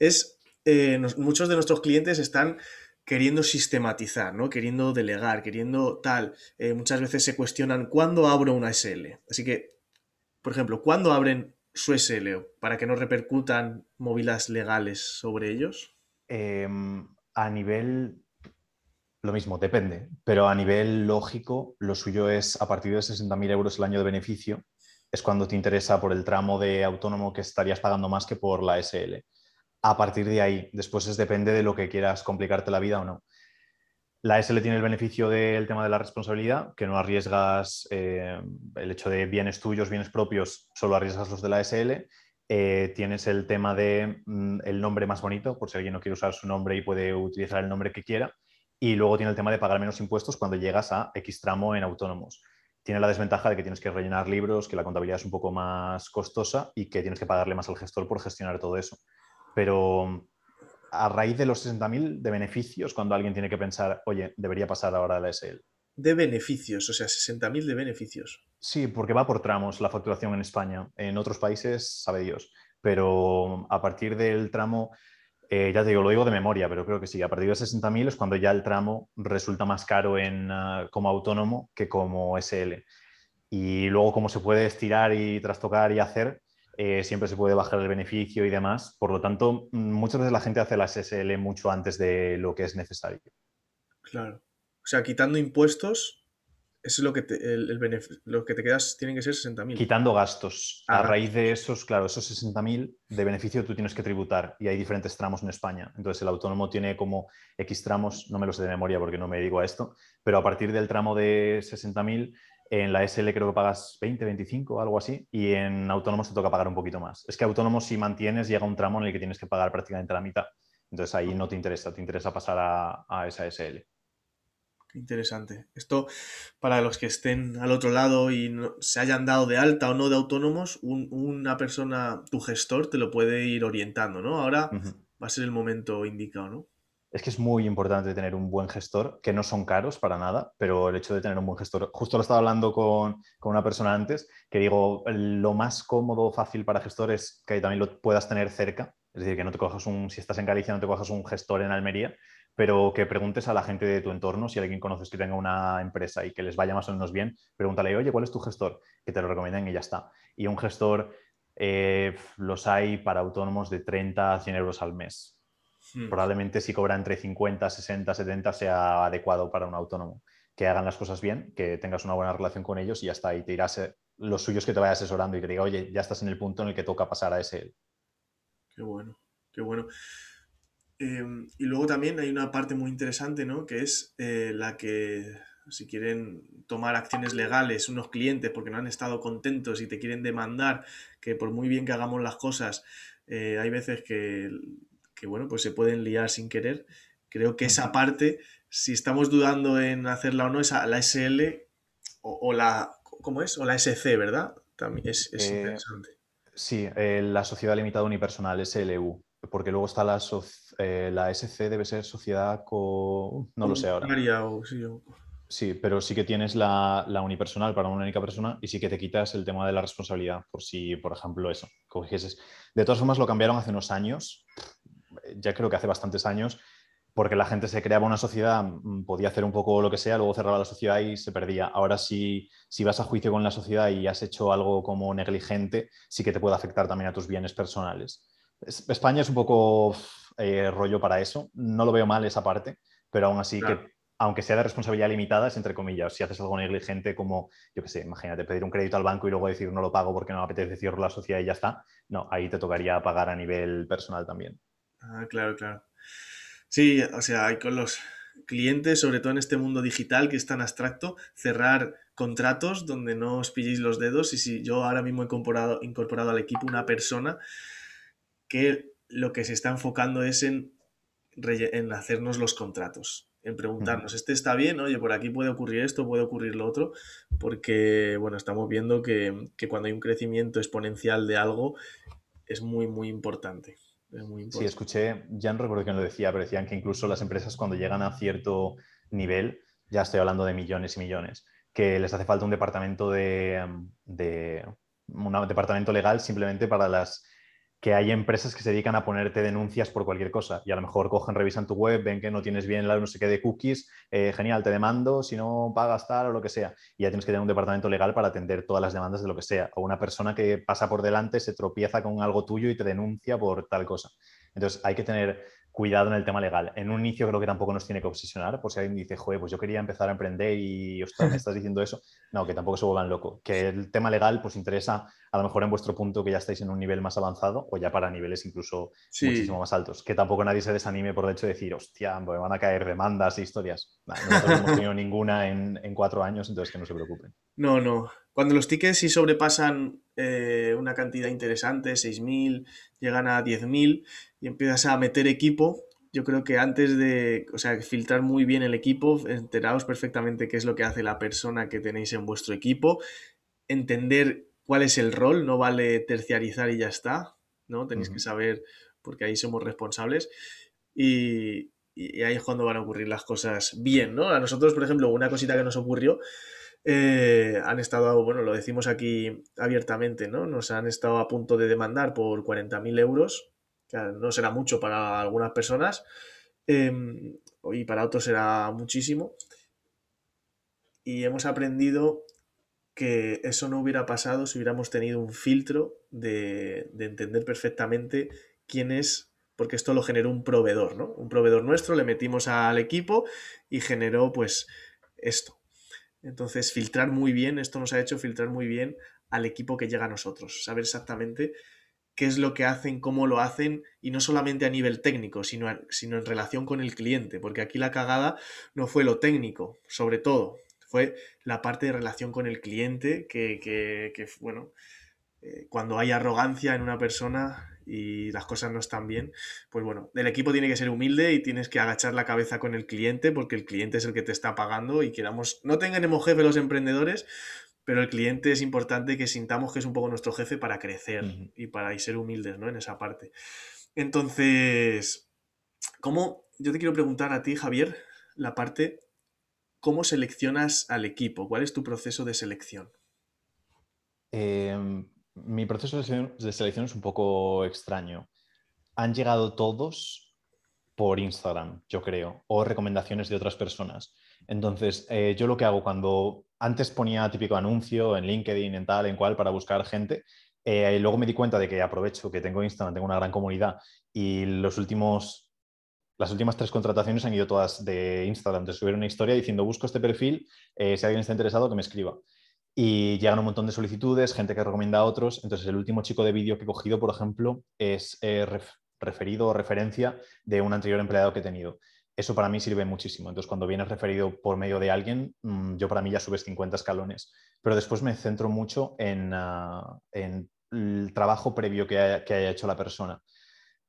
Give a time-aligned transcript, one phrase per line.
[0.00, 2.58] es eh, muchos de nuestros clientes están
[3.04, 4.50] queriendo sistematizar, ¿no?
[4.50, 6.34] Queriendo delegar, queriendo tal.
[6.58, 9.20] Eh, muchas veces se cuestionan cuándo abro una SL.
[9.30, 9.76] Así que,
[10.42, 15.96] por ejemplo, ¿cuándo abren su SL para que no repercutan movidas legales sobre ellos?
[16.28, 18.22] Em, a nivel,
[19.22, 23.78] lo mismo, depende, pero a nivel lógico, lo suyo es a partir de 60.000 euros
[23.78, 24.64] el año de beneficio,
[25.10, 28.62] es cuando te interesa por el tramo de autónomo que estarías pagando más que por
[28.62, 29.24] la SL.
[29.82, 33.04] A partir de ahí, después es depende de lo que quieras complicarte la vida o
[33.04, 33.22] no.
[34.24, 38.40] La SL tiene el beneficio del tema de la responsabilidad, que no arriesgas eh,
[38.76, 42.06] el hecho de bienes tuyos, bienes propios, solo arriesgas los de la SL.
[42.48, 46.14] Eh, tienes el tema de mm, el nombre más bonito, por si alguien no quiere
[46.14, 48.32] usar su nombre y puede utilizar el nombre que quiera.
[48.78, 51.82] Y luego tiene el tema de pagar menos impuestos cuando llegas a X tramo en
[51.82, 52.44] autónomos.
[52.84, 55.50] Tiene la desventaja de que tienes que rellenar libros, que la contabilidad es un poco
[55.50, 58.98] más costosa y que tienes que pagarle más al gestor por gestionar todo eso.
[59.56, 60.28] Pero
[60.92, 64.94] a raíz de los 60.000 de beneficios cuando alguien tiene que pensar, oye, debería pasar
[64.94, 65.58] ahora a la SL.
[65.96, 68.44] De beneficios, o sea, 60.000 de beneficios.
[68.58, 70.90] Sí, porque va por tramos la facturación en España.
[70.96, 72.52] En otros países, sabe Dios.
[72.82, 74.90] Pero a partir del tramo,
[75.48, 77.54] eh, ya te digo, lo digo de memoria, pero creo que sí, a partir de
[77.54, 82.36] 60.000 es cuando ya el tramo resulta más caro en, ah, como autónomo que como
[82.38, 82.84] SL.
[83.48, 86.42] Y luego, como se puede estirar y trastocar y hacer,
[86.76, 88.96] eh, siempre se puede bajar el beneficio y demás.
[88.98, 92.64] Por lo tanto, muchas veces la gente hace las SL mucho antes de lo que
[92.64, 93.20] es necesario.
[94.02, 94.36] Claro.
[94.36, 96.22] O sea, quitando impuestos,
[96.82, 97.78] eso es lo que te, el,
[98.24, 99.76] lo que te quedas, tienen que ser 60.000.
[99.76, 100.84] Quitando gastos.
[100.88, 104.76] a raíz de esos, claro, esos 60.000 de beneficio tú tienes que tributar y hay
[104.76, 105.92] diferentes tramos en España.
[105.96, 109.28] Entonces el autónomo tiene como X tramos, no me lo sé de memoria porque no
[109.28, 112.34] me digo a esto, pero a partir del tramo de 60.000
[112.72, 116.50] En la SL creo que pagas 20, 25, algo así, y en autónomos te toca
[116.50, 117.22] pagar un poquito más.
[117.28, 120.14] Es que autónomos si mantienes llega un tramo en el que tienes que pagar prácticamente
[120.14, 120.44] la mitad.
[120.90, 123.84] Entonces ahí no te interesa, te interesa pasar a, esa SL.
[124.88, 125.66] Qué interesante.
[125.74, 126.06] Esto,
[126.60, 128.50] para los que estén al otro lado y
[128.80, 133.10] se hayan dado de alta o no de autónomos, una persona, tu gestor, te lo
[133.10, 134.40] puede ir orientando, ¿no?
[134.40, 134.70] Ahora
[135.22, 136.66] va a ser el momento indicado, ¿no?
[137.12, 140.52] Es que es muy importante tener un buen gestor, que no son caros para nada,
[140.56, 143.92] pero el hecho de tener un buen gestor, justo lo estaba hablando con, una persona
[143.92, 148.48] antes, que digo, lo más cómodo, fácil para gestor es que también lo puedas tener
[148.48, 151.10] cerca, es decir, que no te cojas un, si estás en Galicia, no te cojas
[151.10, 152.16] un gestor en Almería,
[152.54, 155.82] pero que preguntes a la gente de tu entorno, si alguien conoces que tenga una
[155.82, 158.80] empresa y que les vaya más o menos bien, pregúntale, oye, ¿cuál es tu gestor?
[159.04, 160.10] Que te lo recomienden y ya está.
[160.34, 161.14] Y un gestor
[161.56, 165.31] eh, los hay para autónomos de 30 a 100 euros al mes
[165.94, 166.08] Hmm.
[166.08, 170.22] Probablemente si cobra entre 50, 60, 70 sea adecuado para un autónomo.
[170.54, 173.34] Que hagan las cosas bien, que tengas una buena relación con ellos y ya está.
[173.34, 176.00] Y te irás, eh, los suyos que te vaya asesorando y que diga, oye, ya
[176.00, 177.74] estás en el punto en el que toca pasar a ese.
[178.74, 179.18] Qué bueno,
[179.50, 179.86] qué bueno.
[180.98, 183.66] Em, y luego también hay una parte muy interesante, ¿no?
[183.66, 185.24] Que es eh, la que
[185.68, 190.22] si quieren tomar acciones legales unos clientes porque no han estado contentos y te quieren
[190.22, 190.84] demandar,
[191.20, 192.84] que por muy bien que hagamos las cosas,
[193.26, 194.50] eh, hay veces que
[195.22, 196.84] que bueno, pues se pueden liar sin querer.
[197.28, 201.62] Creo que esa parte, si estamos dudando en hacerla o no, esa, la SL
[202.22, 203.56] o, la, ¿cómo es?
[203.56, 204.52] O la SC, ¿verdad?
[204.74, 206.08] También es, eh, interesante.
[206.52, 210.20] Sí, eh, la sociedad limitada unipersonal, SLU, porque luego está la,
[210.78, 213.52] eh, la SC, debe ser sociedad con...
[213.54, 214.08] no lo sé ahora.
[215.48, 218.88] sí, pero sí que tienes la, la, unipersonal para una única persona y sí que
[218.88, 222.40] te quitas el tema de la responsabilidad, por si, por ejemplo, eso, cogieses.
[222.74, 224.44] De todas formas, lo cambiaron hace unos años,
[225.38, 226.60] ya creo que hace bastantes años,
[227.14, 230.16] porque la gente se creaba una sociedad, mm, podía hacer un poco lo que sea,
[230.16, 231.66] luego cerraba la sociedad y se perdía.
[231.66, 235.90] Ahora si, si vas a juicio con la sociedad y has hecho algo como negligente,
[236.08, 238.26] sí que te puede afectar también a tus bienes personales.
[238.60, 239.94] España es un poco
[240.38, 242.78] eh, rollo para eso, no lo veo mal esa parte,
[243.10, 243.92] pero aún así que
[244.22, 246.14] aunque sea de responsabilidad limitada, es entre comillas.
[246.14, 249.32] Si haces algo negligente, como, yo qué sé, imagínate pedir un crédito al banco y
[249.32, 251.84] luego decir no lo pago porque no me apetece cierro la sociedad y ya está.
[252.08, 254.60] No, ahí te tocaría pagar a nivel personal también.
[255.02, 255.84] Ah, claro, claro.
[256.68, 257.98] Sí, o sea, hay con los
[258.46, 263.38] clientes, sobre todo en este mundo digital que es tan abstracto, cerrar contratos donde no
[263.38, 266.86] os pilléis los dedos y si yo ahora mismo he incorporado, incorporado al equipo una
[266.86, 267.38] persona
[268.48, 270.72] que lo que se está enfocando es en,
[271.36, 274.80] en hacernos los contratos, en preguntarnos, ¿este está bien?
[274.80, 276.92] Oye, por aquí puede ocurrir esto, puede ocurrir lo otro,
[277.38, 281.76] porque, bueno, estamos viendo que, que cuando hay un crecimiento exponencial de algo
[282.46, 283.76] es muy, muy importante.
[284.50, 287.76] Sí, escuché, ya no recuerdo quién lo decía, pero decían que incluso las empresas cuando
[287.76, 288.76] llegan a cierto
[289.10, 293.64] nivel, ya estoy hablando de millones y millones, que les hace falta un departamento de,
[294.04, 294.66] de
[295.08, 297.24] un departamento legal simplemente para las
[297.82, 300.82] que hay empresas que se dedican a ponerte denuncias por cualquier cosa y a lo
[300.82, 303.42] mejor cogen, revisan tu web, ven que no tienes bien la no sé qué de
[303.42, 306.76] cookies, eh, genial, te demando, si no pagas tal o lo que sea.
[306.96, 309.34] Y ya tienes que tener un departamento legal para atender todas las demandas de lo
[309.34, 309.68] que sea.
[309.74, 313.36] O una persona que pasa por delante, se tropieza con algo tuyo y te denuncia
[313.36, 314.10] por tal cosa.
[314.54, 316.72] Entonces hay que tener cuidado en el tema legal.
[316.76, 319.40] En un inicio creo que tampoco nos tiene que obsesionar, por si alguien dice, joder,
[319.40, 322.00] pues yo quería empezar a emprender y, ostras, me estás diciendo eso.
[322.30, 323.40] No, que tampoco se vuelvan loco.
[323.42, 326.60] Que el tema legal pues interesa a lo mejor en vuestro punto que ya estáis
[326.60, 330.02] en un nivel más avanzado o ya para niveles incluso muchísimo más altos.
[330.02, 332.84] Que tampoco nadie se desanime por el hecho de decir, hostia, me van a caer
[332.84, 333.98] demandas e historias.
[334.06, 334.14] no
[334.54, 337.34] hemos tenido ninguna en, en, cuatro años, entonces que no se preocupen.
[337.56, 338.10] No, no.
[338.32, 342.66] Cuando los tickets sí sobrepasan eh, una cantidad interesante, 6.000,
[343.00, 344.04] llegan a 10.000
[344.40, 348.62] y empiezas a meter equipo, yo creo que antes de, o sea, filtrar muy bien
[348.62, 352.54] el equipo, enteraos perfectamente qué es lo que hace la persona que tenéis en vuestro
[352.54, 353.02] equipo,
[353.68, 357.86] entender cuál es el rol, no vale terciarizar y ya está, ¿no?
[357.86, 358.62] Tenéis que saber,
[359.00, 360.28] porque ahí somos responsables
[360.94, 364.28] y, y, ahí es cuando van a ocurrir las cosas bien, ¿no?
[364.28, 366.18] A nosotros, por ejemplo, una cosita que nos ocurrió,
[366.84, 370.46] eh, han estado, bueno, lo decimos aquí abiertamente, ¿no?
[370.46, 373.50] Nos han estado a punto de demandar por 40.000 euros,
[373.92, 376.04] no será mucho para algunas personas,
[376.66, 377.36] em,
[377.72, 379.34] y para otros será muchísimo.
[381.04, 382.24] Y hemos aprendido
[382.94, 388.28] que eso no hubiera pasado si hubiéramos tenido un filtro de, entender perfectamente
[388.66, 391.12] quién es, porque esto lo generó un proveedor, ¿no?
[391.14, 393.24] Un proveedor nuestro, le metimos al equipo
[393.68, 394.66] y generó pues
[395.16, 395.61] esto.
[396.22, 398.96] Entonces, filtrar muy bien, esto nos ha hecho filtrar muy bien
[399.30, 401.52] al equipo que llega a nosotros, saber exactamente
[402.14, 405.78] qué es lo que hacen, cómo lo hacen, y no solamente a nivel técnico, sino,
[405.88, 408.36] sino en relación con el cliente, porque aquí la cagada
[408.74, 410.58] no fue lo técnico, sobre todo,
[410.88, 414.72] fue la parte de relación con el cliente, que, que, bueno,
[415.40, 419.32] eh, cuando hay arrogancia en una persona y las cosas no están bien,
[419.70, 422.74] pues bueno, el equipo tiene que ser humilde y tienes que agachar la cabeza con
[422.74, 426.02] el cliente porque el cliente es el que te está pagando y queramos, no tengan
[426.20, 427.26] jefe los emprendedores,
[427.84, 431.50] pero el cliente es importante que sintamos que es un poco nuestro jefe para crecer
[431.56, 432.68] y para ser humildes, ¿no?
[432.68, 433.32] En esa parte.
[433.94, 435.28] Entonces,
[436.00, 436.44] ¿cómo?
[436.58, 437.96] Yo te quiero preguntar a ti, Javier,
[438.36, 439.00] la parte,
[439.80, 441.48] ¿cómo seleccionas al equipo?
[441.48, 442.90] ¿Cuál es tu proceso de selección?
[444.30, 448.28] Eh, mi proceso de selección es un poco extraño.
[448.96, 450.34] Han llegado todos
[450.94, 454.14] por Instagram, yo creo, o recomendaciones de otras personas.
[454.46, 459.06] Entonces, eh, yo lo que hago cuando antes ponía típico anuncio en LinkedIn, en tal,
[459.06, 460.24] en cual, para buscar gente,
[460.64, 463.32] eh, y luego me di cuenta de que aprovecho que tengo Instagram, tengo una gran
[463.32, 463.78] comunidad
[464.12, 465.50] y los últimos,
[466.18, 469.86] las últimas tres contrataciones han ido todas de Instagram, de subir una historia diciendo busco
[469.86, 472.16] este perfil, eh, si alguien está interesado que me escriba
[472.74, 475.40] y llegan un montón de solicitudes, gente que recomienda a otros.
[475.44, 478.46] Entonces, el último chico de vídeo que he cogido, por ejemplo, es eh,
[478.98, 481.78] referido o referencia de un anterior empleado que he tenido.
[482.16, 483.28] Eso para mí sirve muchísimo.
[483.28, 486.76] Entonces, cuando vienes referido por medio de alguien, mm, yo para mí ya subes 50
[486.76, 487.32] escalones.
[487.60, 492.50] Pero después me centro mucho en, ah, en el trabajo previo que haya, que haya
[492.50, 493.20] hecho la persona.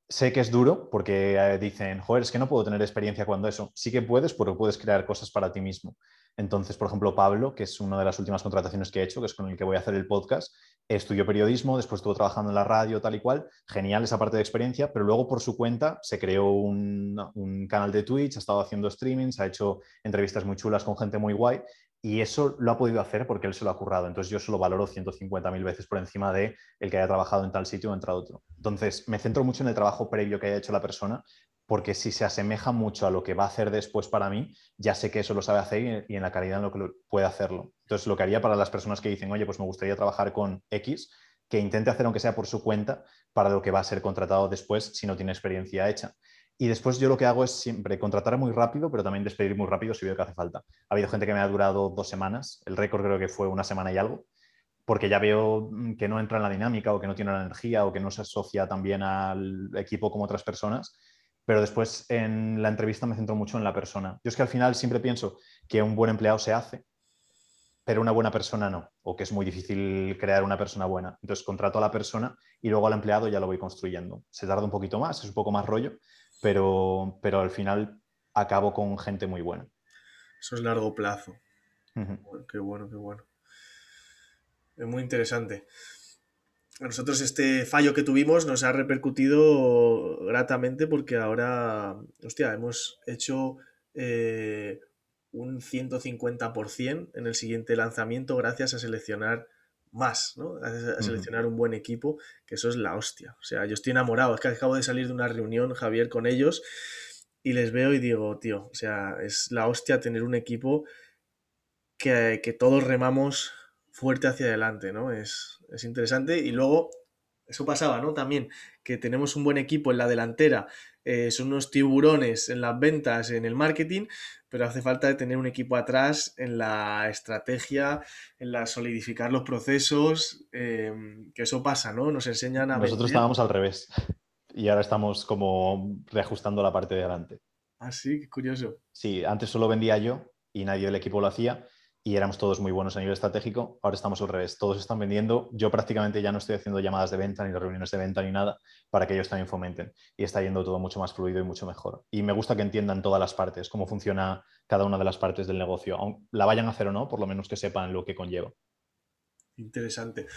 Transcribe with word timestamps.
Sé 0.09 0.31
que 0.33 0.41
es 0.41 0.51
duro 0.51 0.89
porque 0.89 1.35
eh, 1.35 1.57
dicen, 1.57 1.99
joder, 2.01 2.23
es 2.23 2.31
que 2.31 2.39
no 2.39 2.49
puedo 2.49 2.65
tener 2.65 2.81
experiencia 2.81 3.25
cuando 3.25 3.47
eso. 3.47 3.71
Sí 3.75 3.91
que 3.91 4.01
puedes, 4.01 4.33
porque 4.33 4.57
puedes 4.57 4.77
crear 4.77 5.05
cosas 5.05 5.31
para 5.31 5.51
ti 5.51 5.61
mismo. 5.61 5.95
Entonces, 6.37 6.77
por 6.77 6.87
ejemplo, 6.87 7.13
Pablo, 7.13 7.53
que 7.53 7.63
es 7.63 7.79
una 7.79 7.97
de 7.99 8.05
las 8.05 8.17
últimas 8.17 8.41
contrataciones 8.41 8.91
que 8.91 8.99
he 8.99 9.03
hecho, 9.03 9.21
que 9.21 9.27
es 9.27 9.33
con 9.33 9.49
el 9.49 9.57
que 9.57 9.63
voy 9.63 9.75
a 9.75 9.79
hacer 9.79 9.93
el 9.93 10.07
podcast, 10.07 10.53
estudió 10.87 11.25
periodismo, 11.25 11.77
después 11.77 11.99
estuvo 11.99 12.15
trabajando 12.15 12.49
en 12.51 12.55
la 12.55 12.63
radio, 12.63 12.99
tal 13.01 13.15
y 13.15 13.21
cual. 13.21 13.47
Genial 13.67 14.03
esa 14.03 14.17
parte 14.17 14.37
de 14.37 14.41
experiencia, 14.41 14.91
pero 14.91 15.05
luego 15.05 15.27
por 15.27 15.41
su 15.41 15.55
cuenta 15.55 15.99
se 16.01 16.19
creó 16.19 16.49
un, 16.51 17.67
canal 17.69 17.91
de 17.91 18.03
Twitch, 18.03 18.35
ha 18.35 18.39
estado 18.39 18.59
haciendo 18.59 18.89
streamings, 18.89 19.39
ha 19.39 19.45
hecho 19.45 19.79
entrevistas 20.03 20.45
muy 20.45 20.55
chulas 20.55 20.83
con 20.83 20.97
gente 20.97 21.17
muy 21.17 21.33
guay 21.33 21.61
y 22.01 22.19
eso 22.19 22.57
lo 22.59 22.71
ha 22.71 22.77
podido 22.77 22.99
hacer 22.99 23.25
porque 23.25 23.47
él 23.47 23.53
se 23.53 23.63
lo 23.63 23.71
ha 23.71 23.77
currado. 23.77 24.07
Entonces 24.07 24.29
yo 24.29 24.39
se 24.39 24.51
lo 24.51 24.57
valoro 24.57 24.87
150.000 24.87 25.63
veces 25.63 25.87
por 25.87 25.99
encima 25.99 26.33
de 26.33 26.55
el 26.79 26.91
que 26.91 26.97
haya 26.97 27.07
trabajado 27.07 27.45
en 27.45 27.51
tal 27.51 27.65
sitio 27.65 27.91
o 27.91 27.93
en 27.93 28.01
tal 28.01 28.15
otro. 28.15 28.43
Entonces 28.57 29.07
me 29.07 29.19
centro 29.19 29.43
mucho 29.43 29.63
en 29.63 29.69
el 29.69 29.75
trabajo 29.75 30.09
previo 30.09 30.39
que 30.39 30.47
haya 30.47 30.57
hecho 30.57 30.73
la 30.73 30.81
persona 30.81 31.23
porque 31.65 31.93
si 31.93 32.11
se 32.11 32.25
asemeja 32.25 32.71
mucho 32.71 33.07
a 33.07 33.11
lo 33.11 33.23
que 33.23 33.33
va 33.33 33.45
a 33.45 33.47
hacer 33.47 33.71
después 33.71 34.07
para 34.07 34.29
mí, 34.29 34.53
ya 34.77 34.95
sé 34.95 35.11
que 35.11 35.19
eso 35.21 35.33
lo 35.33 35.41
sabe 35.41 35.59
hacer 35.59 36.05
y, 36.09 36.15
en 36.15 36.21
la 36.21 36.31
calidad 36.31 36.57
en 36.57 36.63
lo 36.63 36.71
que 36.71 36.93
puede 37.07 37.25
hacerlo. 37.25 37.71
Entonces, 37.83 38.07
lo 38.07 38.17
que 38.17 38.23
haría 38.23 38.41
para 38.41 38.55
las 38.55 38.69
personas 38.69 39.01
que 39.01 39.09
dicen, 39.09 39.31
oye, 39.31 39.45
pues 39.45 39.59
me 39.59 39.65
gustaría 39.65 39.95
trabajar 39.95 40.33
con 40.33 40.61
X, 40.69 41.09
que 41.49 41.59
intente 41.59 41.89
hacer 41.89 42.05
aunque 42.05 42.19
sea 42.19 42.35
por 42.35 42.47
su 42.47 42.63
cuenta 42.63 43.03
para 43.31 43.49
lo 43.49 43.61
que 43.61 43.71
va 43.71 43.79
a 43.79 43.83
ser 43.83 44.01
contratado 44.01 44.49
después 44.49 44.91
si 44.93 45.07
no 45.07 45.15
tiene 45.15 45.31
experiencia 45.31 45.89
hecha. 45.89 46.13
Y 46.57 46.67
después 46.67 46.99
yo 46.99 47.09
lo 47.09 47.17
que 47.17 47.25
hago 47.25 47.43
es 47.43 47.51
siempre 47.51 47.97
contratar 47.97 48.37
muy 48.37 48.51
rápido, 48.51 48.91
pero 48.91 49.03
también 49.03 49.23
despedir 49.23 49.55
muy 49.55 49.67
rápido 49.67 49.93
si 49.93 50.05
veo 50.05 50.15
que 50.15 50.21
hace 50.21 50.33
falta. 50.33 50.59
Ha 50.89 50.93
habido 50.93 51.09
gente 51.09 51.25
que 51.25 51.33
me 51.33 51.39
ha 51.39 51.47
durado 51.47 51.89
dos 51.89 52.07
semanas, 52.07 52.61
el 52.65 52.77
récord 52.77 53.03
creo 53.03 53.19
que 53.19 53.27
fue 53.27 53.47
una 53.47 53.63
semana 53.63 53.91
y 53.91 53.97
algo, 53.97 54.25
porque 54.85 55.09
ya 55.09 55.19
veo 55.19 55.69
mm, 55.71 55.95
que 55.95 56.07
no 56.07 56.19
entra 56.19 56.37
en 56.37 56.43
la 56.43 56.49
dinámica 56.49 56.93
o 56.93 56.99
que 56.99 57.07
no 57.07 57.15
tiene 57.15 57.31
la 57.31 57.41
energía 57.41 57.85
o 57.85 57.93
que 57.93 57.99
no 57.99 58.11
se 58.11 58.21
asocia 58.21 58.67
también 58.67 59.01
al 59.01 59.71
equipo 59.75 60.11
como 60.11 60.25
otras 60.25 60.43
personas 60.43 60.99
pero 61.45 61.61
después 61.61 62.05
en 62.09 62.61
la 62.61 62.69
entrevista 62.69 63.05
me 63.05 63.15
centro 63.15 63.35
mucho 63.35 63.57
en 63.57 63.63
la 63.63 63.73
persona. 63.73 64.19
Yo 64.23 64.29
es 64.29 64.35
que 64.35 64.41
al 64.41 64.47
final 64.47 64.75
siempre 64.75 64.99
pienso 64.99 65.37
que 65.67 65.81
un 65.81 65.95
buen 65.95 66.09
empleado 66.09 66.39
se 66.39 66.53
hace, 66.53 66.85
pero 67.83 68.01
una 68.01 68.11
buena 68.11 68.31
persona 68.31 68.69
no, 68.69 68.89
o 69.01 69.15
que 69.15 69.23
es 69.23 69.31
muy 69.31 69.45
difícil 69.45 70.17
crear 70.19 70.43
una 70.43 70.57
persona 70.57 70.85
buena. 70.85 71.17
Entonces 71.21 71.45
contrato 71.45 71.77
a 71.79 71.81
la 71.81 71.91
persona 71.91 72.35
y 72.61 72.69
luego 72.69 72.87
al 72.87 72.93
empleado 72.93 73.27
ya 73.27 73.39
lo 73.39 73.47
voy 73.47 73.57
construyendo. 73.57 74.23
Se 74.29 74.47
tarda 74.47 74.63
un 74.63 74.71
poquito 74.71 74.99
más, 74.99 75.19
es 75.19 75.25
un 75.25 75.33
poco 75.33 75.51
más 75.51 75.65
rollo, 75.65 75.97
pero, 76.41 77.19
pero 77.21 77.41
al 77.41 77.49
final 77.49 77.99
acabo 78.33 78.73
con 78.73 78.97
gente 78.97 79.27
muy 79.27 79.41
buena. 79.41 79.67
Eso 80.39 80.55
es 80.55 80.61
largo 80.61 80.95
plazo. 80.95 81.35
Qué 82.49 82.57
bueno, 82.57 82.89
qué 82.89 82.95
bueno. 82.95 83.23
Es 84.75 84.87
muy 84.87 85.03
interesante 85.03 85.67
a 86.79 86.85
nosotros 86.85 87.21
este 87.21 87.65
fallo 87.65 87.93
que 87.93 88.03
tuvimos 88.03 88.45
nos 88.45 88.63
ha 88.63 88.71
repercutido 88.71 90.25
gratamente 90.25 90.87
porque 90.87 91.17
ahora, 91.17 91.95
hostia, 92.23 92.53
hemos 92.53 92.99
hecho 93.05 93.57
eh, 93.93 94.79
un 95.31 95.61
150% 95.61 97.11
en 97.13 97.27
el 97.27 97.35
siguiente 97.35 97.75
lanzamiento 97.75 98.35
gracias 98.37 98.73
a 98.73 98.79
seleccionar 98.79 99.47
más, 99.91 100.33
¿no? 100.37 100.57
A, 100.63 101.01
seleccionar 101.03 101.45
un 101.45 101.55
buen 101.55 101.75
equipo, 101.75 102.17
que 102.47 102.55
eso 102.55 102.69
es 102.69 102.75
la 102.75 102.95
hostia. 102.95 103.35
O 103.39 103.43
sea, 103.43 103.65
yo 103.65 103.75
estoy 103.75 103.91
enamorado, 103.91 104.33
es 104.33 104.41
que 104.41 104.47
acabo 104.47 104.75
de 104.75 104.83
salir 104.83 105.07
de 105.07 105.13
una 105.13 105.27
reunión, 105.27 105.73
Javier, 105.73 106.09
con 106.09 106.25
ellos 106.25 106.63
y 107.43 107.53
les 107.53 107.71
veo 107.71 107.93
y 107.93 107.99
digo, 107.99 108.39
tío, 108.39 108.69
o 108.71 108.73
sea, 108.73 109.17
es 109.21 109.51
la 109.51 109.67
hostia 109.67 109.99
tener 109.99 110.23
un 110.23 110.33
equipo 110.33 110.85
que, 111.97 112.41
que 112.43 112.53
todos 112.53 112.83
remamos 112.83 113.51
fuerte 113.93 114.27
hacia 114.27 114.47
adelante, 114.47 114.91
¿no? 114.91 115.11
Es, 115.11 115.59
es 115.71 115.83
interesante. 115.85 116.39
Y 116.39 116.51
luego, 116.51 116.89
eso 117.45 117.65
pasaba, 117.65 118.01
¿no? 118.01 118.13
También 118.13 118.49
que 118.83 118.97
tenemos 118.97 119.35
un 119.35 119.43
buen 119.43 119.57
equipo 119.57 119.91
en 119.91 119.99
la 119.99 120.07
delantera, 120.07 120.67
eh, 121.05 121.31
son 121.31 121.47
unos 121.47 121.69
tiburones 121.69 122.49
en 122.49 122.61
las 122.61 122.79
ventas, 122.79 123.29
en 123.29 123.45
el 123.45 123.55
marketing, 123.55 124.07
pero 124.49 124.65
hace 124.65 124.81
falta 124.81 125.15
tener 125.15 125.37
un 125.37 125.45
equipo 125.45 125.75
atrás 125.75 126.33
en 126.37 126.57
la 126.57 127.07
estrategia, 127.09 128.01
en 128.39 128.51
la 128.51 128.65
solidificar 128.65 129.31
los 129.31 129.43
procesos, 129.43 130.47
em, 130.51 131.31
que 131.33 131.43
eso 131.43 131.61
pasa, 131.61 131.93
¿no? 131.93 132.11
Nos 132.11 132.27
enseñan 132.27 132.71
a... 132.71 132.77
Nosotros 132.77 133.09
estábamos 133.09 133.39
al 133.39 133.49
revés 133.49 133.89
y 134.53 134.69
ahora 134.69 134.81
estamos 134.81 135.25
como 135.25 135.97
reajustando 136.07 136.63
la 136.63 136.73
parte 136.73 136.95
de 136.95 137.01
adelante. 137.01 137.41
Ah, 137.79 137.91
sí, 137.91 138.19
qué 138.21 138.29
curioso. 138.29 138.77
Sí, 138.91 139.23
antes 139.25 139.49
solo 139.49 139.67
vendía 139.67 139.97
yo 139.97 140.33
y 140.53 140.65
nadie 140.65 140.85
del 140.85 140.95
equipo 140.95 141.21
lo 141.21 141.27
hacía 141.27 141.67
y 142.05 142.17
éramos 142.17 142.37
todos 142.37 142.59
muy 142.59 142.71
buenos 142.71 142.97
a 142.97 142.99
nivel 142.99 143.13
estratégico. 143.13 143.79
Ahora 143.81 143.95
estamos 143.95 144.21
al 144.21 144.27
revés, 144.27 144.57
todos 144.57 144.77
están 144.77 144.99
vendiendo. 144.99 145.49
Yo 145.53 145.71
prácticamente 145.71 146.21
ya 146.21 146.33
no 146.33 146.39
estoy 146.39 146.55
haciendo 146.55 146.81
llamadas 146.81 147.11
de 147.11 147.17
venta, 147.17 147.47
ni 147.47 147.53
reuniones 147.53 147.91
de 147.91 147.97
venta, 147.97 148.21
ni 148.21 148.31
nada, 148.31 148.57
para 148.89 149.07
que 149.07 149.13
ellos 149.13 149.29
también 149.29 149.47
fomenten. 149.47 149.93
Y 150.17 150.23
está 150.25 150.41
yendo 150.41 150.65
todo 150.65 150.79
mucho 150.79 150.99
más 150.99 151.13
fluido 151.13 151.39
y 151.39 151.43
mucho 151.43 151.65
mejor. 151.65 152.03
Y 152.11 152.21
me 152.21 152.33
gusta 152.33 152.57
que 152.57 152.61
entiendan 152.61 153.01
todas 153.01 153.21
las 153.21 153.33
partes, 153.33 153.69
cómo 153.69 153.87
funciona 153.87 154.43
cada 154.67 154.83
una 154.83 154.97
de 154.97 155.05
las 155.05 155.17
partes 155.17 155.47
del 155.47 155.57
negocio. 155.57 155.97
La 156.31 156.45
vayan 156.45 156.65
a 156.65 156.71
hacer 156.71 156.87
o 156.87 156.91
no, 156.91 157.07
por 157.07 157.21
lo 157.21 157.27
menos 157.27 157.47
que 157.47 157.55
sepan 157.55 157.93
lo 157.93 158.03
que 158.03 158.15
conlleva. 158.15 158.51
Interesante. 159.55 160.27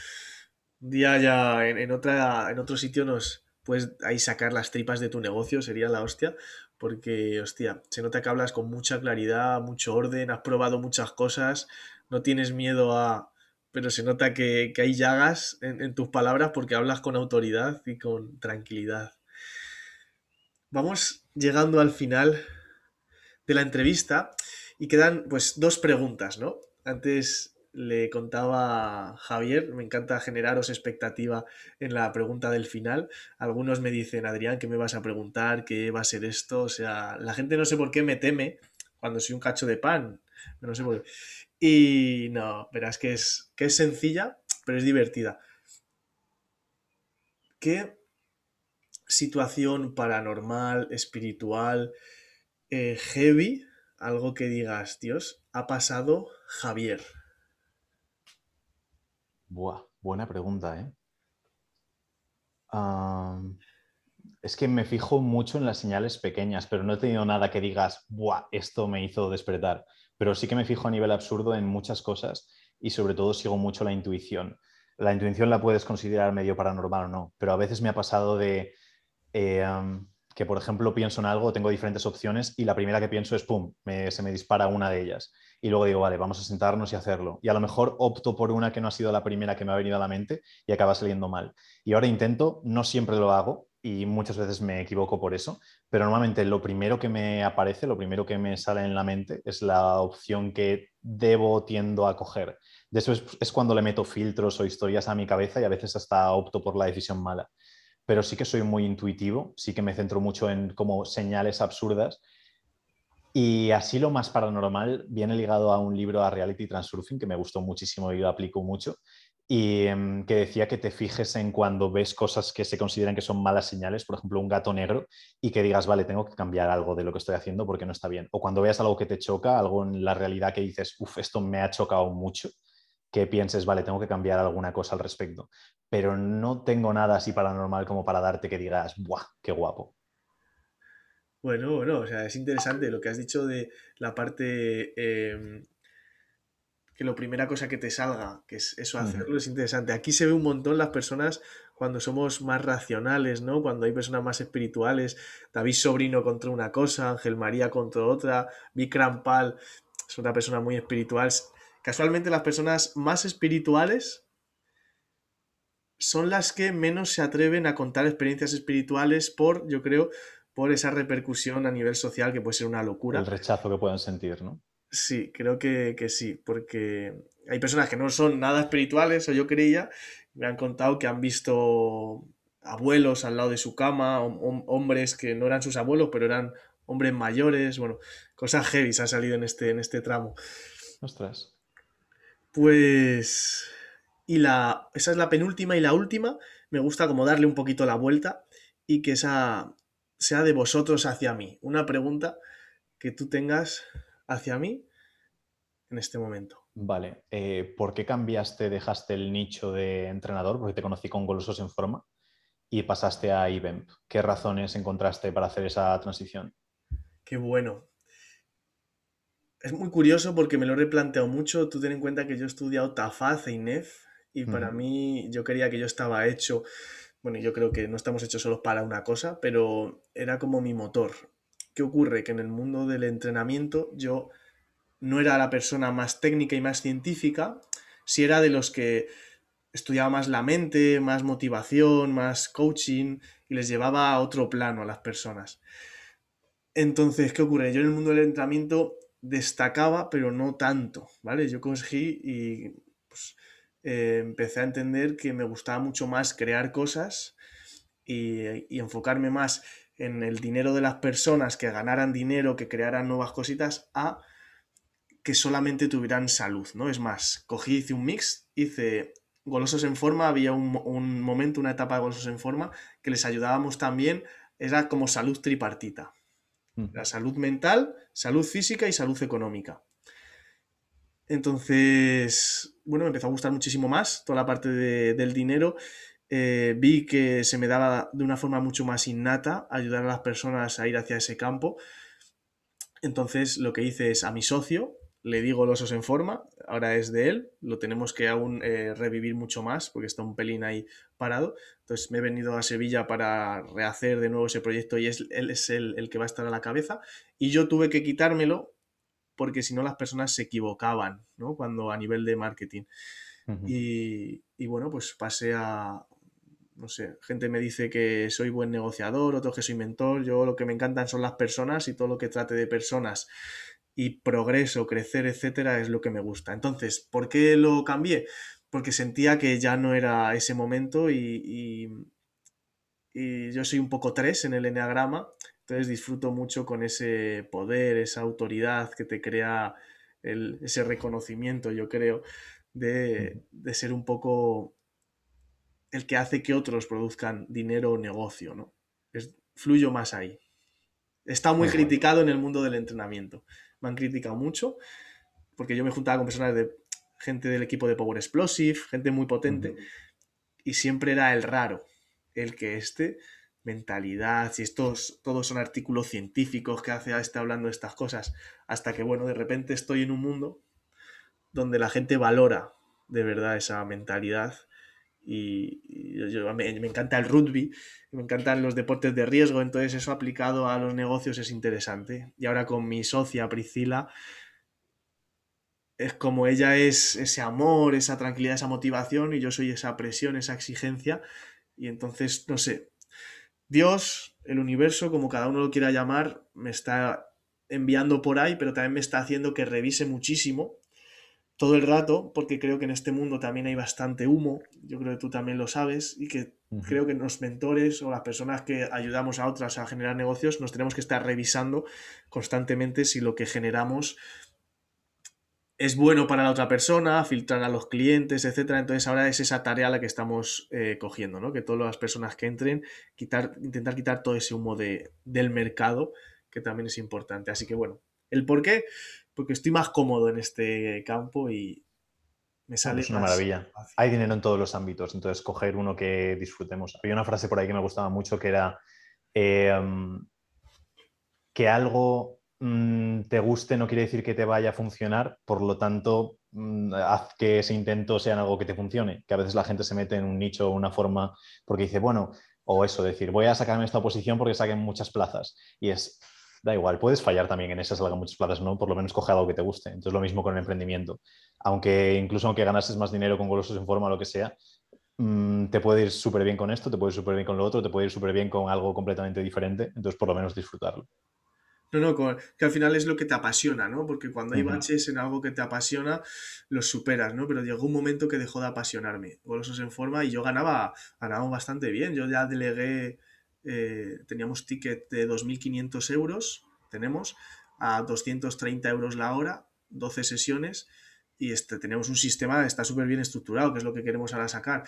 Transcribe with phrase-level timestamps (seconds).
[0.81, 5.09] Un día ya en, otra, en otro sitio nos puedes ahí sacar las tripas de
[5.09, 6.37] tu negocio, sería la hostia,
[6.79, 11.69] porque, hostia, se nota que hablas con mucha claridad, mucho orden, has probado muchas cosas,
[12.11, 13.33] no tienes miedo a...
[13.73, 18.39] pero se nota que, hay llagas en, tus palabras porque hablas con autoridad y con
[18.39, 19.13] tranquilidad.
[20.71, 22.45] Vamos llegando al final
[23.47, 24.33] de la entrevista
[24.79, 26.57] y quedan pues dos preguntas, ¿no?
[26.85, 31.45] Antes le contaba a Javier, me encanta generaros expectativa
[31.79, 33.09] en la pregunta del final.
[33.39, 35.65] Algunos me dicen, Adrián, ¿qué me vas a preguntar?
[35.65, 36.63] ¿Qué va a ser esto?
[36.63, 38.59] O sea, la gente no sé por qué me teme
[38.99, 40.21] cuando soy un cacho de pan.
[40.61, 41.09] No sé por qué.
[41.61, 45.39] Y no, verás que es, que es sencilla, pero es divertida.
[47.59, 47.97] ¿Qué
[49.07, 51.93] situación paranormal, espiritual,
[52.71, 53.67] eh, heavy
[53.99, 57.03] algo que digas, Dios, ha pasado Javier.
[59.49, 60.93] Buah, buena pregunta, ¿eh?
[64.43, 67.61] es que me fijo mucho en las señales pequeñas, pero no he tenido nada que
[67.61, 69.87] digas, Buah, esto me hizo despertar.
[70.19, 72.49] Pero sí que me fijo a nivel absurdo en muchas cosas
[72.81, 74.59] y sobre todo sigo mucho la intuición.
[74.99, 78.39] La intuición la puedes considerar medio paranormal o no, pero a veces me ha pasado
[78.39, 78.75] de
[79.33, 79.67] eh,
[80.37, 83.43] que, por ejemplo, pienso en algo, tengo diferentes opciones y la primera que pienso es,
[83.43, 85.33] ¡pum!, se me dispara una de ellas.
[85.63, 87.39] Y luego digo, vale, vamos a sentarnos y hacerlo.
[87.41, 89.73] Y a lo mejor opto por una que no ha sido la primera que me
[89.73, 91.55] ha venido a la mente y acaba saliendo mal.
[91.85, 96.05] Y ahora intento, no siempre lo hago y muchas veces me equivoco por eso, pero
[96.05, 99.63] normalmente lo primero que me aparece, lo primero que me sale en la mente es
[99.63, 102.59] la opción que debo, tiendo a coger.
[102.91, 106.31] De es, cuando le meto filtros o historias a mi cabeza y a veces hasta
[106.33, 107.49] opto por la decisión mala.
[108.07, 112.21] Pero sí que soy muy intuitivo, sí que me centro mucho en como señales absurdas.
[113.33, 117.37] Y así lo más paranormal viene ligado a un libro a Reality Transurfing que me
[117.37, 118.97] gustó muchísimo y lo aplico mucho,
[119.49, 123.21] y em, que decía que te fijes en cuando ves cosas que se consideran que
[123.21, 125.07] son malas señales, por ejemplo, un gato negro,
[125.41, 127.93] y que digas, vale, tengo que cambiar algo de lo que estoy haciendo porque no
[127.93, 128.29] está bien.
[128.33, 131.41] O cuando veas algo que te choca, algo en la realidad que dices, uff, esto
[131.41, 132.51] me ha chocado mucho,
[133.17, 135.49] que pienses, vale, tengo que cambiar alguna cosa al respecto.
[135.89, 139.97] Pero no tengo nada así paranormal como para darte que digas, ¡buah, qué guapo!
[141.41, 145.67] Bueno, bueno, o sea, es interesante lo que has dicho de la parte em,
[146.95, 149.95] que la primera cosa que te salga, que es eso, hacerlo, es interesante.
[149.95, 151.41] Aquí se ve un montón las personas
[151.75, 153.63] cuando somos más racionales, ¿no?
[153.63, 155.17] Cuando hay personas más espirituales.
[155.55, 159.57] David Sobrino contra una cosa, Ángel María contra otra, Vikram Pal
[160.07, 161.31] es otra persona muy espiritual.
[161.87, 164.27] Casualmente las personas más espirituales
[166.01, 170.11] son las que menos se atreven a contar experiencias espirituales por, yo creo,
[170.53, 173.21] por esa repercusión a nivel social que puede ser una locura.
[173.21, 174.61] El rechazo que puedan sentir, ¿no?
[174.91, 179.89] Sí, creo que, sí, porque hay personas que no son nada espirituales, o yo creía,
[180.35, 182.25] me han contado que han visto
[182.63, 186.53] abuelos al lado de su cama, hombres que no eran sus abuelos, pero eran
[186.85, 188.01] hombres mayores, bueno,
[188.35, 190.35] cosas heavy han salido en este, en este tramo.
[191.01, 191.56] Ostras.
[192.57, 193.71] Pues...
[194.27, 196.39] Y la, esa es la penúltima y la última,
[196.71, 198.45] me gusta como darle un poquito la vuelta
[198.87, 199.77] y que esa
[200.19, 201.59] sea de vosotros hacia mí.
[201.61, 202.39] Una pregunta
[202.99, 203.85] que tú tengas
[204.27, 204.89] hacia mí
[205.91, 206.59] en este momento.
[206.75, 210.59] Vale, eh, ¿por qué cambiaste, dejaste el nicho de entrenador?
[210.59, 212.05] Porque te conocí con Golosos en Forma
[212.69, 213.89] y pasaste a IBEMP.
[214.09, 216.55] ¿Qué razones encontraste para hacer esa transición?
[217.23, 217.87] Qué bueno.
[219.67, 221.69] Es muy curioso porque me lo he replanteado mucho.
[221.69, 225.43] Tú ten en cuenta que yo he estudiado TAFAZ e INEF y para mí yo
[225.43, 226.63] quería que yo estaba hecho,
[227.21, 230.73] bueno, yo creo que no estamos hechos solo para una cosa, pero era como mi
[230.73, 231.11] motor.
[231.75, 232.23] ¿Qué ocurre?
[232.23, 234.29] Que en el mundo del entrenamiento yo
[235.01, 237.61] no era la persona más técnica y más científica,
[238.05, 239.09] si era de los que
[239.73, 244.87] estudiaba más la mente, más motivación, más coaching y les llevaba a otro plano a
[244.87, 245.61] las personas.
[246.73, 247.73] Entonces, ¿qué ocurre?
[247.73, 248.95] Yo en el mundo del entrenamiento
[249.29, 251.49] destacaba, pero no tanto, ¿vale?
[251.49, 252.69] Yo conseguí y
[253.09, 253.37] pues,
[253.83, 257.37] eh, empecé a entender que me gustaba mucho más crear cosas
[258.05, 259.63] y, y enfocarme más
[259.97, 264.21] en el dinero de las personas, que ganaran dinero, que crearan nuevas cositas, a
[265.23, 266.89] que solamente tuvieran salud, ¿no?
[266.89, 271.97] Es más, cogí, hice un mix, hice golosos en forma, había un, momento, una etapa
[271.97, 272.71] de golosos en forma,
[273.03, 274.25] que les ayudábamos también,
[274.59, 276.13] era como salud tripartita.
[276.93, 279.83] La salud mental, salud física y salud económica.
[281.29, 285.77] Entonces, bueno, me empezó a gustar muchísimo más toda la parte del dinero
[286.29, 290.21] eh, vi que se me daba de una forma mucho más innata ayudar a las
[290.21, 291.77] personas a ir hacia ese campo.
[293.03, 296.95] Entonces lo que hice es a mi socio, le digo los osos en forma, ahora
[296.95, 300.63] es de él, lo tenemos que aún eh, revivir mucho más porque está un pelín
[300.63, 300.87] ahí
[301.17, 301.57] parado.
[301.81, 305.51] Entonces me he venido a Sevilla para rehacer de nuevo ese proyecto y es, él
[305.51, 307.01] es el, el que va a estar a la cabeza.
[307.39, 308.73] Y yo tuve que quitármelo
[309.35, 311.57] porque si no las personas se equivocaban, ¿no?
[311.57, 312.85] Cuando a nivel de marketing.
[313.67, 316.07] y, y, bueno, pues pasé a,
[316.77, 320.55] no sé, gente me dice que soy buen negociador, otros que soy mentor, yo lo
[320.55, 323.29] que me encantan son las personas y todo lo que trate de personas
[323.97, 326.53] y progreso, crecer, etcétera, es lo que me gusta.
[326.53, 328.27] Entonces, ¿por qué lo cambié?
[328.71, 331.89] Porque sentía que ya no era ese momento y,
[333.15, 335.27] y, yo soy un poco tres en el enneagrama,
[335.61, 339.75] entonces disfruto mucho con ese poder, esa autoridad que te crea
[340.23, 342.23] ese reconocimiento, yo creo,
[342.75, 344.77] de, de ser un poco
[345.93, 348.75] el que hace que otros produzcan dinero o negocio, ¿no?
[349.15, 350.39] Es, fluyo más ahí.
[351.25, 353.45] Está muy, criticado en el mundo del entrenamiento.
[353.81, 354.77] Me han criticado mucho,
[355.57, 356.71] porque yo me juntaba con personas de
[357.19, 359.75] gente del equipo de Power Explosive, gente muy potente,
[360.65, 361.87] y siempre era el raro,
[362.35, 363.19] el que este,
[363.63, 368.35] mentalidad, si estos todos son artículos científicos que hace a este hablando de estas cosas,
[368.67, 370.61] hasta que, bueno, de repente estoy en un mundo
[371.53, 372.73] donde la gente valora
[373.09, 374.55] de verdad esa mentalidad
[375.27, 375.83] y,
[376.55, 377.73] me, encanta el rugby,
[378.13, 382.33] me encantan los deportes de riesgo, entonces eso aplicado a los negocios es interesante.
[382.39, 384.09] Y ahora con mi socia Priscila,
[385.99, 390.37] es como ella es ese amor, esa tranquilidad, esa motivación y yo soy esa presión,
[390.37, 391.23] esa exigencia.
[391.77, 392.93] Y entonces, no sé,
[393.69, 397.31] Dios, el universo, como cada uno lo quiera llamar, me está
[397.69, 400.77] enviando por ahí, pero también me está haciendo que revise muchísimo
[401.57, 405.13] todo el rato, porque creo que en este mundo también hay bastante humo, yo creo
[405.13, 406.55] que tú también lo sabes, y que
[406.87, 410.73] creo que los mentores o las personas que ayudamos a otras a generar negocios nos
[410.73, 411.85] tenemos que estar revisando
[412.29, 414.17] constantemente si lo que generamos
[415.79, 418.79] es bueno para la otra persona, filtrar a los clientes, etcétera.
[418.79, 421.53] Entonces ahora es esa tarea la que estamos eh, cogiendo, ¿no?
[421.53, 422.83] Que todas las personas que entren,
[423.15, 426.13] quitar, intentar quitar todo ese humo de, del mercado,
[426.51, 427.51] que también es importante.
[427.51, 428.85] Así que bueno, el por qué,
[429.37, 431.85] porque estoy más cómodo en este campo y
[432.67, 433.03] me sale.
[433.03, 433.69] Es una maravilla.
[433.97, 436.99] Hay dinero en todos los ámbitos, entonces coger uno que disfrutemos.
[437.03, 438.81] Había una frase por ahí que me gustaba mucho que era
[439.35, 439.79] eh,
[441.53, 445.79] que algo mm, te guste no quiere decir que te vaya a funcionar, por lo
[445.79, 449.23] tanto, mm, haz que ese intento sea algo que te funcione.
[449.27, 451.99] Que a veces la gente se mete en un nicho o una forma porque dice,
[451.99, 452.33] bueno,
[452.65, 455.57] o eso, decir, voy a sacarme esta oposición porque saquen muchas plazas.
[455.79, 456.19] Y es,
[456.67, 458.77] da igual, puedes fallar también en esas salgan muchas plazas, ¿no?
[458.77, 459.91] Por lo menos coge algo que te guste.
[459.91, 461.21] Entonces lo mismo con el emprendimiento.
[461.61, 464.53] Aunque incluso aunque ganases más dinero con golosos en forma o lo que sea,
[465.19, 467.65] mm, te puede ir súper bien con esto, te puede ir súper bien con lo
[467.65, 469.93] otro, te puede ir súper bien con algo completamente diferente.
[469.95, 471.07] Entonces por lo menos disfrutarlo.
[471.93, 474.05] No, no, que al final es lo que te apasiona, ¿no?
[474.05, 476.21] Porque cuando hay baches en algo que te apasiona,
[476.69, 477.47] los superas, ¿no?
[477.47, 479.39] Pero llegó un momento que dejó de apasionarme.
[479.45, 482.13] Golosos en forma y yo ganaba, ganaba bastante bien.
[482.17, 483.21] Yo ya delegué
[483.67, 487.37] eh, teníamos ticket de 2.500 euros, tenemos,
[487.79, 490.89] a 230 euros la hora, 12 sesiones,
[491.39, 494.33] y este, tenemos un sistema que está súper bien estructurado, que es lo que queremos
[494.33, 494.85] ahora sacar.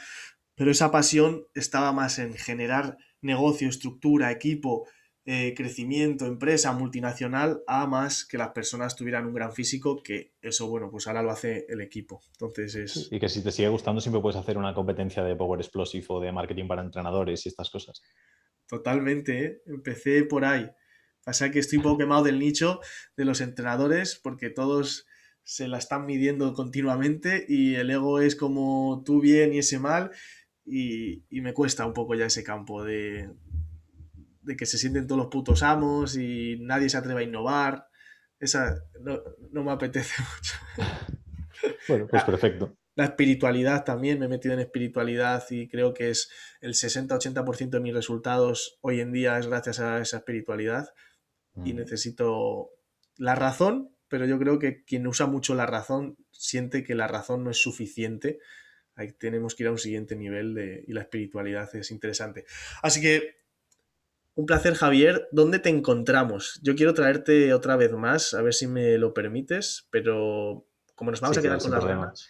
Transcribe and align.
Pero 0.54 0.70
esa 0.70 0.90
pasión 0.90 1.46
estaba 1.54 1.92
más 1.92 2.18
en 2.18 2.34
generar 2.34 2.96
negocio, 3.20 3.68
estructura, 3.68 4.30
equipo, 4.30 4.86
eh, 5.30 5.52
crecimiento, 5.54 6.24
empresa, 6.24 6.72
multinacional, 6.72 7.62
a 7.66 7.86
más 7.86 8.24
que 8.24 8.38
las 8.38 8.50
personas 8.52 8.96
tuvieran 8.96 9.26
un 9.26 9.34
gran 9.34 9.52
físico, 9.52 10.02
que 10.02 10.32
eso, 10.40 10.68
bueno, 10.68 10.88
pues 10.90 11.06
ahora 11.06 11.22
lo 11.22 11.30
hace 11.30 11.66
el 11.68 11.82
equipo. 11.82 12.22
Entonces 12.32 12.74
es... 12.76 13.08
Y 13.12 13.20
que 13.20 13.28
si 13.28 13.42
te 13.42 13.52
sigue 13.52 13.68
gustando, 13.68 14.00
siempre 14.00 14.22
puedes 14.22 14.38
hacer 14.38 14.56
una 14.56 14.72
competencia 14.72 15.22
de 15.22 15.36
Power 15.36 15.60
Explosive 15.60 16.06
o 16.08 16.20
de 16.20 16.32
marketing 16.32 16.66
para 16.66 16.82
entrenadores 16.82 17.44
y 17.44 17.50
estas 17.50 17.68
cosas. 17.68 18.02
Totalmente, 18.68 19.44
¿eh? 19.44 19.62
empecé 19.66 20.24
por 20.24 20.44
ahí. 20.44 20.70
Pasa 21.24 21.50
que 21.50 21.58
estoy 21.58 21.78
un 21.78 21.84
poco 21.84 21.98
quemado 21.98 22.24
del 22.24 22.38
nicho 22.38 22.80
de 23.16 23.24
los 23.24 23.40
entrenadores 23.40 24.16
porque 24.22 24.50
todos 24.50 25.06
se 25.42 25.68
la 25.68 25.78
están 25.78 26.06
midiendo 26.06 26.52
continuamente 26.52 27.44
y 27.48 27.74
el 27.74 27.90
ego 27.90 28.20
es 28.20 28.36
como 28.36 29.02
tú 29.04 29.20
bien 29.20 29.54
y 29.54 29.58
ese 29.58 29.78
mal 29.78 30.10
y, 30.64 31.24
me 31.30 31.54
cuesta 31.54 31.86
un 31.86 31.94
poco 31.94 32.14
ya 32.14 32.26
ese 32.26 32.44
campo 32.44 32.84
de, 32.84 33.30
de, 34.42 34.56
que 34.56 34.66
se 34.66 34.78
sienten 34.78 35.06
todos 35.06 35.18
los 35.18 35.30
putos 35.30 35.62
amos 35.62 36.16
y 36.16 36.58
nadie 36.60 36.90
se 36.90 36.98
atreve 36.98 37.22
a 37.22 37.24
innovar. 37.24 37.88
Esa 38.38 38.76
no, 39.00 39.20
no 39.50 39.64
me 39.64 39.72
apetece 39.72 40.22
mucho. 40.22 40.88
Bueno, 41.88 42.06
pues 42.06 42.24
perfecto. 42.24 42.77
La 42.98 43.04
espiritualidad 43.04 43.84
también, 43.84 44.18
me 44.18 44.26
he 44.26 44.28
metido 44.28 44.54
en 44.54 44.58
espiritualidad 44.58 45.44
y 45.50 45.68
creo 45.68 45.94
que 45.94 46.10
es 46.10 46.32
el 46.60 46.74
60-80% 46.74 47.70
de 47.70 47.78
mis 47.78 47.94
resultados 47.94 48.76
hoy 48.80 49.00
en 49.00 49.12
día 49.12 49.38
es 49.38 49.46
gracias 49.46 49.78
a 49.78 50.00
esa 50.00 50.16
espiritualidad 50.16 50.88
y 51.64 51.74
mm. 51.74 51.76
necesito 51.76 52.70
la 53.16 53.36
razón, 53.36 53.94
pero 54.08 54.26
yo 54.26 54.36
creo 54.40 54.58
que 54.58 54.82
quien 54.82 55.06
usa 55.06 55.28
mucho 55.28 55.54
la 55.54 55.64
razón 55.64 56.16
siente 56.32 56.82
que 56.82 56.96
la 56.96 57.06
razón 57.06 57.44
no 57.44 57.50
es 57.50 57.62
suficiente. 57.62 58.40
Ahí 58.96 59.12
tenemos 59.12 59.54
que 59.54 59.62
ir 59.62 59.68
a 59.68 59.70
un 59.70 59.78
siguiente 59.78 60.16
nivel 60.16 60.54
de, 60.54 60.84
y 60.84 60.92
la 60.92 61.02
espiritualidad 61.02 61.72
es 61.76 61.92
interesante. 61.92 62.46
Así 62.82 63.00
que 63.00 63.36
un 64.34 64.44
placer, 64.44 64.74
Javier. 64.74 65.28
¿Dónde 65.30 65.60
te 65.60 65.68
encontramos? 65.68 66.58
Yo 66.64 66.74
quiero 66.74 66.94
traerte 66.94 67.54
otra 67.54 67.76
vez 67.76 67.92
más, 67.92 68.34
a 68.34 68.42
ver 68.42 68.54
si 68.54 68.66
me 68.66 68.98
lo 68.98 69.14
permites, 69.14 69.86
pero 69.92 70.66
como 70.96 71.12
nos 71.12 71.20
vamos 71.20 71.38
a 71.38 71.42
quedar 71.42 71.60
con 71.60 71.70
las 71.70 71.84
remas. 71.84 72.28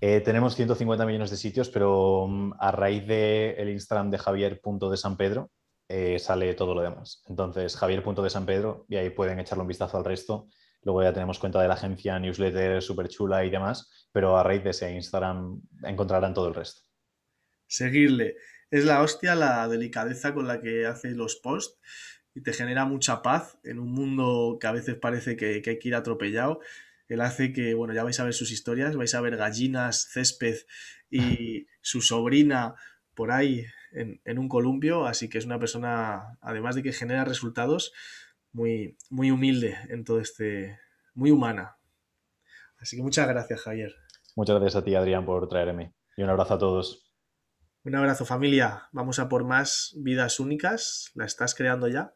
Eh, 0.00 0.20
tenemos 0.20 0.54
150 0.54 1.04
millones 1.06 1.30
de 1.30 1.36
sitios, 1.36 1.70
pero 1.70 2.26
mm, 2.28 2.52
a 2.58 2.70
raíz 2.70 3.06
del 3.06 3.58
el 3.58 3.70
Instagram 3.70 4.10
de 4.10 4.18
Javier.de 4.18 4.96
San 4.96 5.16
Pedro 5.16 5.50
eh, 5.88 6.18
sale 6.18 6.54
todo 6.54 6.74
lo 6.74 6.82
demás. 6.82 7.24
Entonces, 7.26 7.76
Javier.de 7.76 8.30
San 8.30 8.46
Pedro, 8.46 8.86
y 8.88 8.96
ahí 8.96 9.10
pueden 9.10 9.40
echarle 9.40 9.62
un 9.62 9.68
vistazo 9.68 9.96
al 9.96 10.04
resto. 10.04 10.48
Luego 10.82 11.02
ya 11.02 11.12
tenemos 11.12 11.40
cuenta 11.40 11.60
de 11.60 11.66
la 11.66 11.74
agencia, 11.74 12.18
newsletter 12.18 12.80
súper 12.80 13.08
chula 13.08 13.44
y 13.44 13.50
demás, 13.50 14.08
pero 14.12 14.38
a 14.38 14.44
raíz 14.44 14.62
de 14.62 14.70
ese 14.70 14.92
Instagram 14.92 15.60
encontrarán 15.82 16.34
todo 16.34 16.48
el 16.48 16.54
resto. 16.54 16.82
Seguirle. 17.66 18.36
Es 18.70 18.84
la 18.84 19.02
hostia 19.02 19.34
la 19.34 19.66
delicadeza 19.66 20.32
con 20.32 20.46
la 20.46 20.60
que 20.60 20.86
hace 20.86 21.10
los 21.10 21.36
posts 21.36 21.80
y 22.34 22.42
te 22.42 22.52
genera 22.52 22.84
mucha 22.84 23.22
paz 23.22 23.58
en 23.64 23.80
un 23.80 23.92
mundo 23.92 24.58
que 24.60 24.66
a 24.66 24.72
veces 24.72 24.94
parece 24.94 25.36
que, 25.36 25.60
que 25.62 25.70
hay 25.70 25.78
que 25.78 25.88
ir 25.88 25.94
atropellado 25.94 26.60
él 27.08 27.20
hace 27.20 27.52
que, 27.52 27.74
bueno, 27.74 27.94
ya 27.94 28.04
vais 28.04 28.18
a 28.20 28.24
ver 28.24 28.34
sus 28.34 28.50
historias, 28.50 28.96
vais 28.96 29.14
a 29.14 29.20
ver 29.20 29.36
gallinas, 29.36 30.08
césped 30.12 30.56
y 31.10 31.66
su 31.80 32.02
sobrina 32.02 32.74
por 33.14 33.32
ahí 33.32 33.64
en, 33.92 34.38
un 34.38 34.48
columpio, 34.48 35.06
así 35.06 35.28
que 35.28 35.38
es 35.38 35.46
una 35.46 35.58
persona, 35.58 36.38
además 36.40 36.74
de 36.74 36.82
que 36.82 36.92
genera 36.92 37.24
resultados, 37.24 37.92
muy, 38.52 38.96
muy 39.10 39.30
humilde 39.30 39.76
en 39.88 40.04
todo 40.04 40.20
este, 40.20 40.78
muy 41.14 41.30
humana. 41.30 41.78
Así 42.78 42.96
que 42.96 43.02
muchas 43.02 43.26
gracias, 43.26 43.62
Javier. 43.62 43.94
Muchas 44.36 44.60
gracias 44.60 44.82
a 44.82 44.84
ti, 44.84 44.94
Adrián, 44.94 45.24
por 45.24 45.48
traerme. 45.48 45.94
Y 46.16 46.22
un 46.22 46.30
abrazo 46.30 46.54
a 46.54 46.58
todos. 46.58 47.10
Un 47.84 47.96
abrazo, 47.96 48.24
familia. 48.24 48.88
Vamos 48.92 49.18
a 49.18 49.28
por 49.28 49.44
más 49.44 49.94
vidas 49.96 50.40
únicas. 50.40 51.10
¿La 51.14 51.24
estás 51.24 51.54
creando 51.54 51.88
ya? 51.88 52.14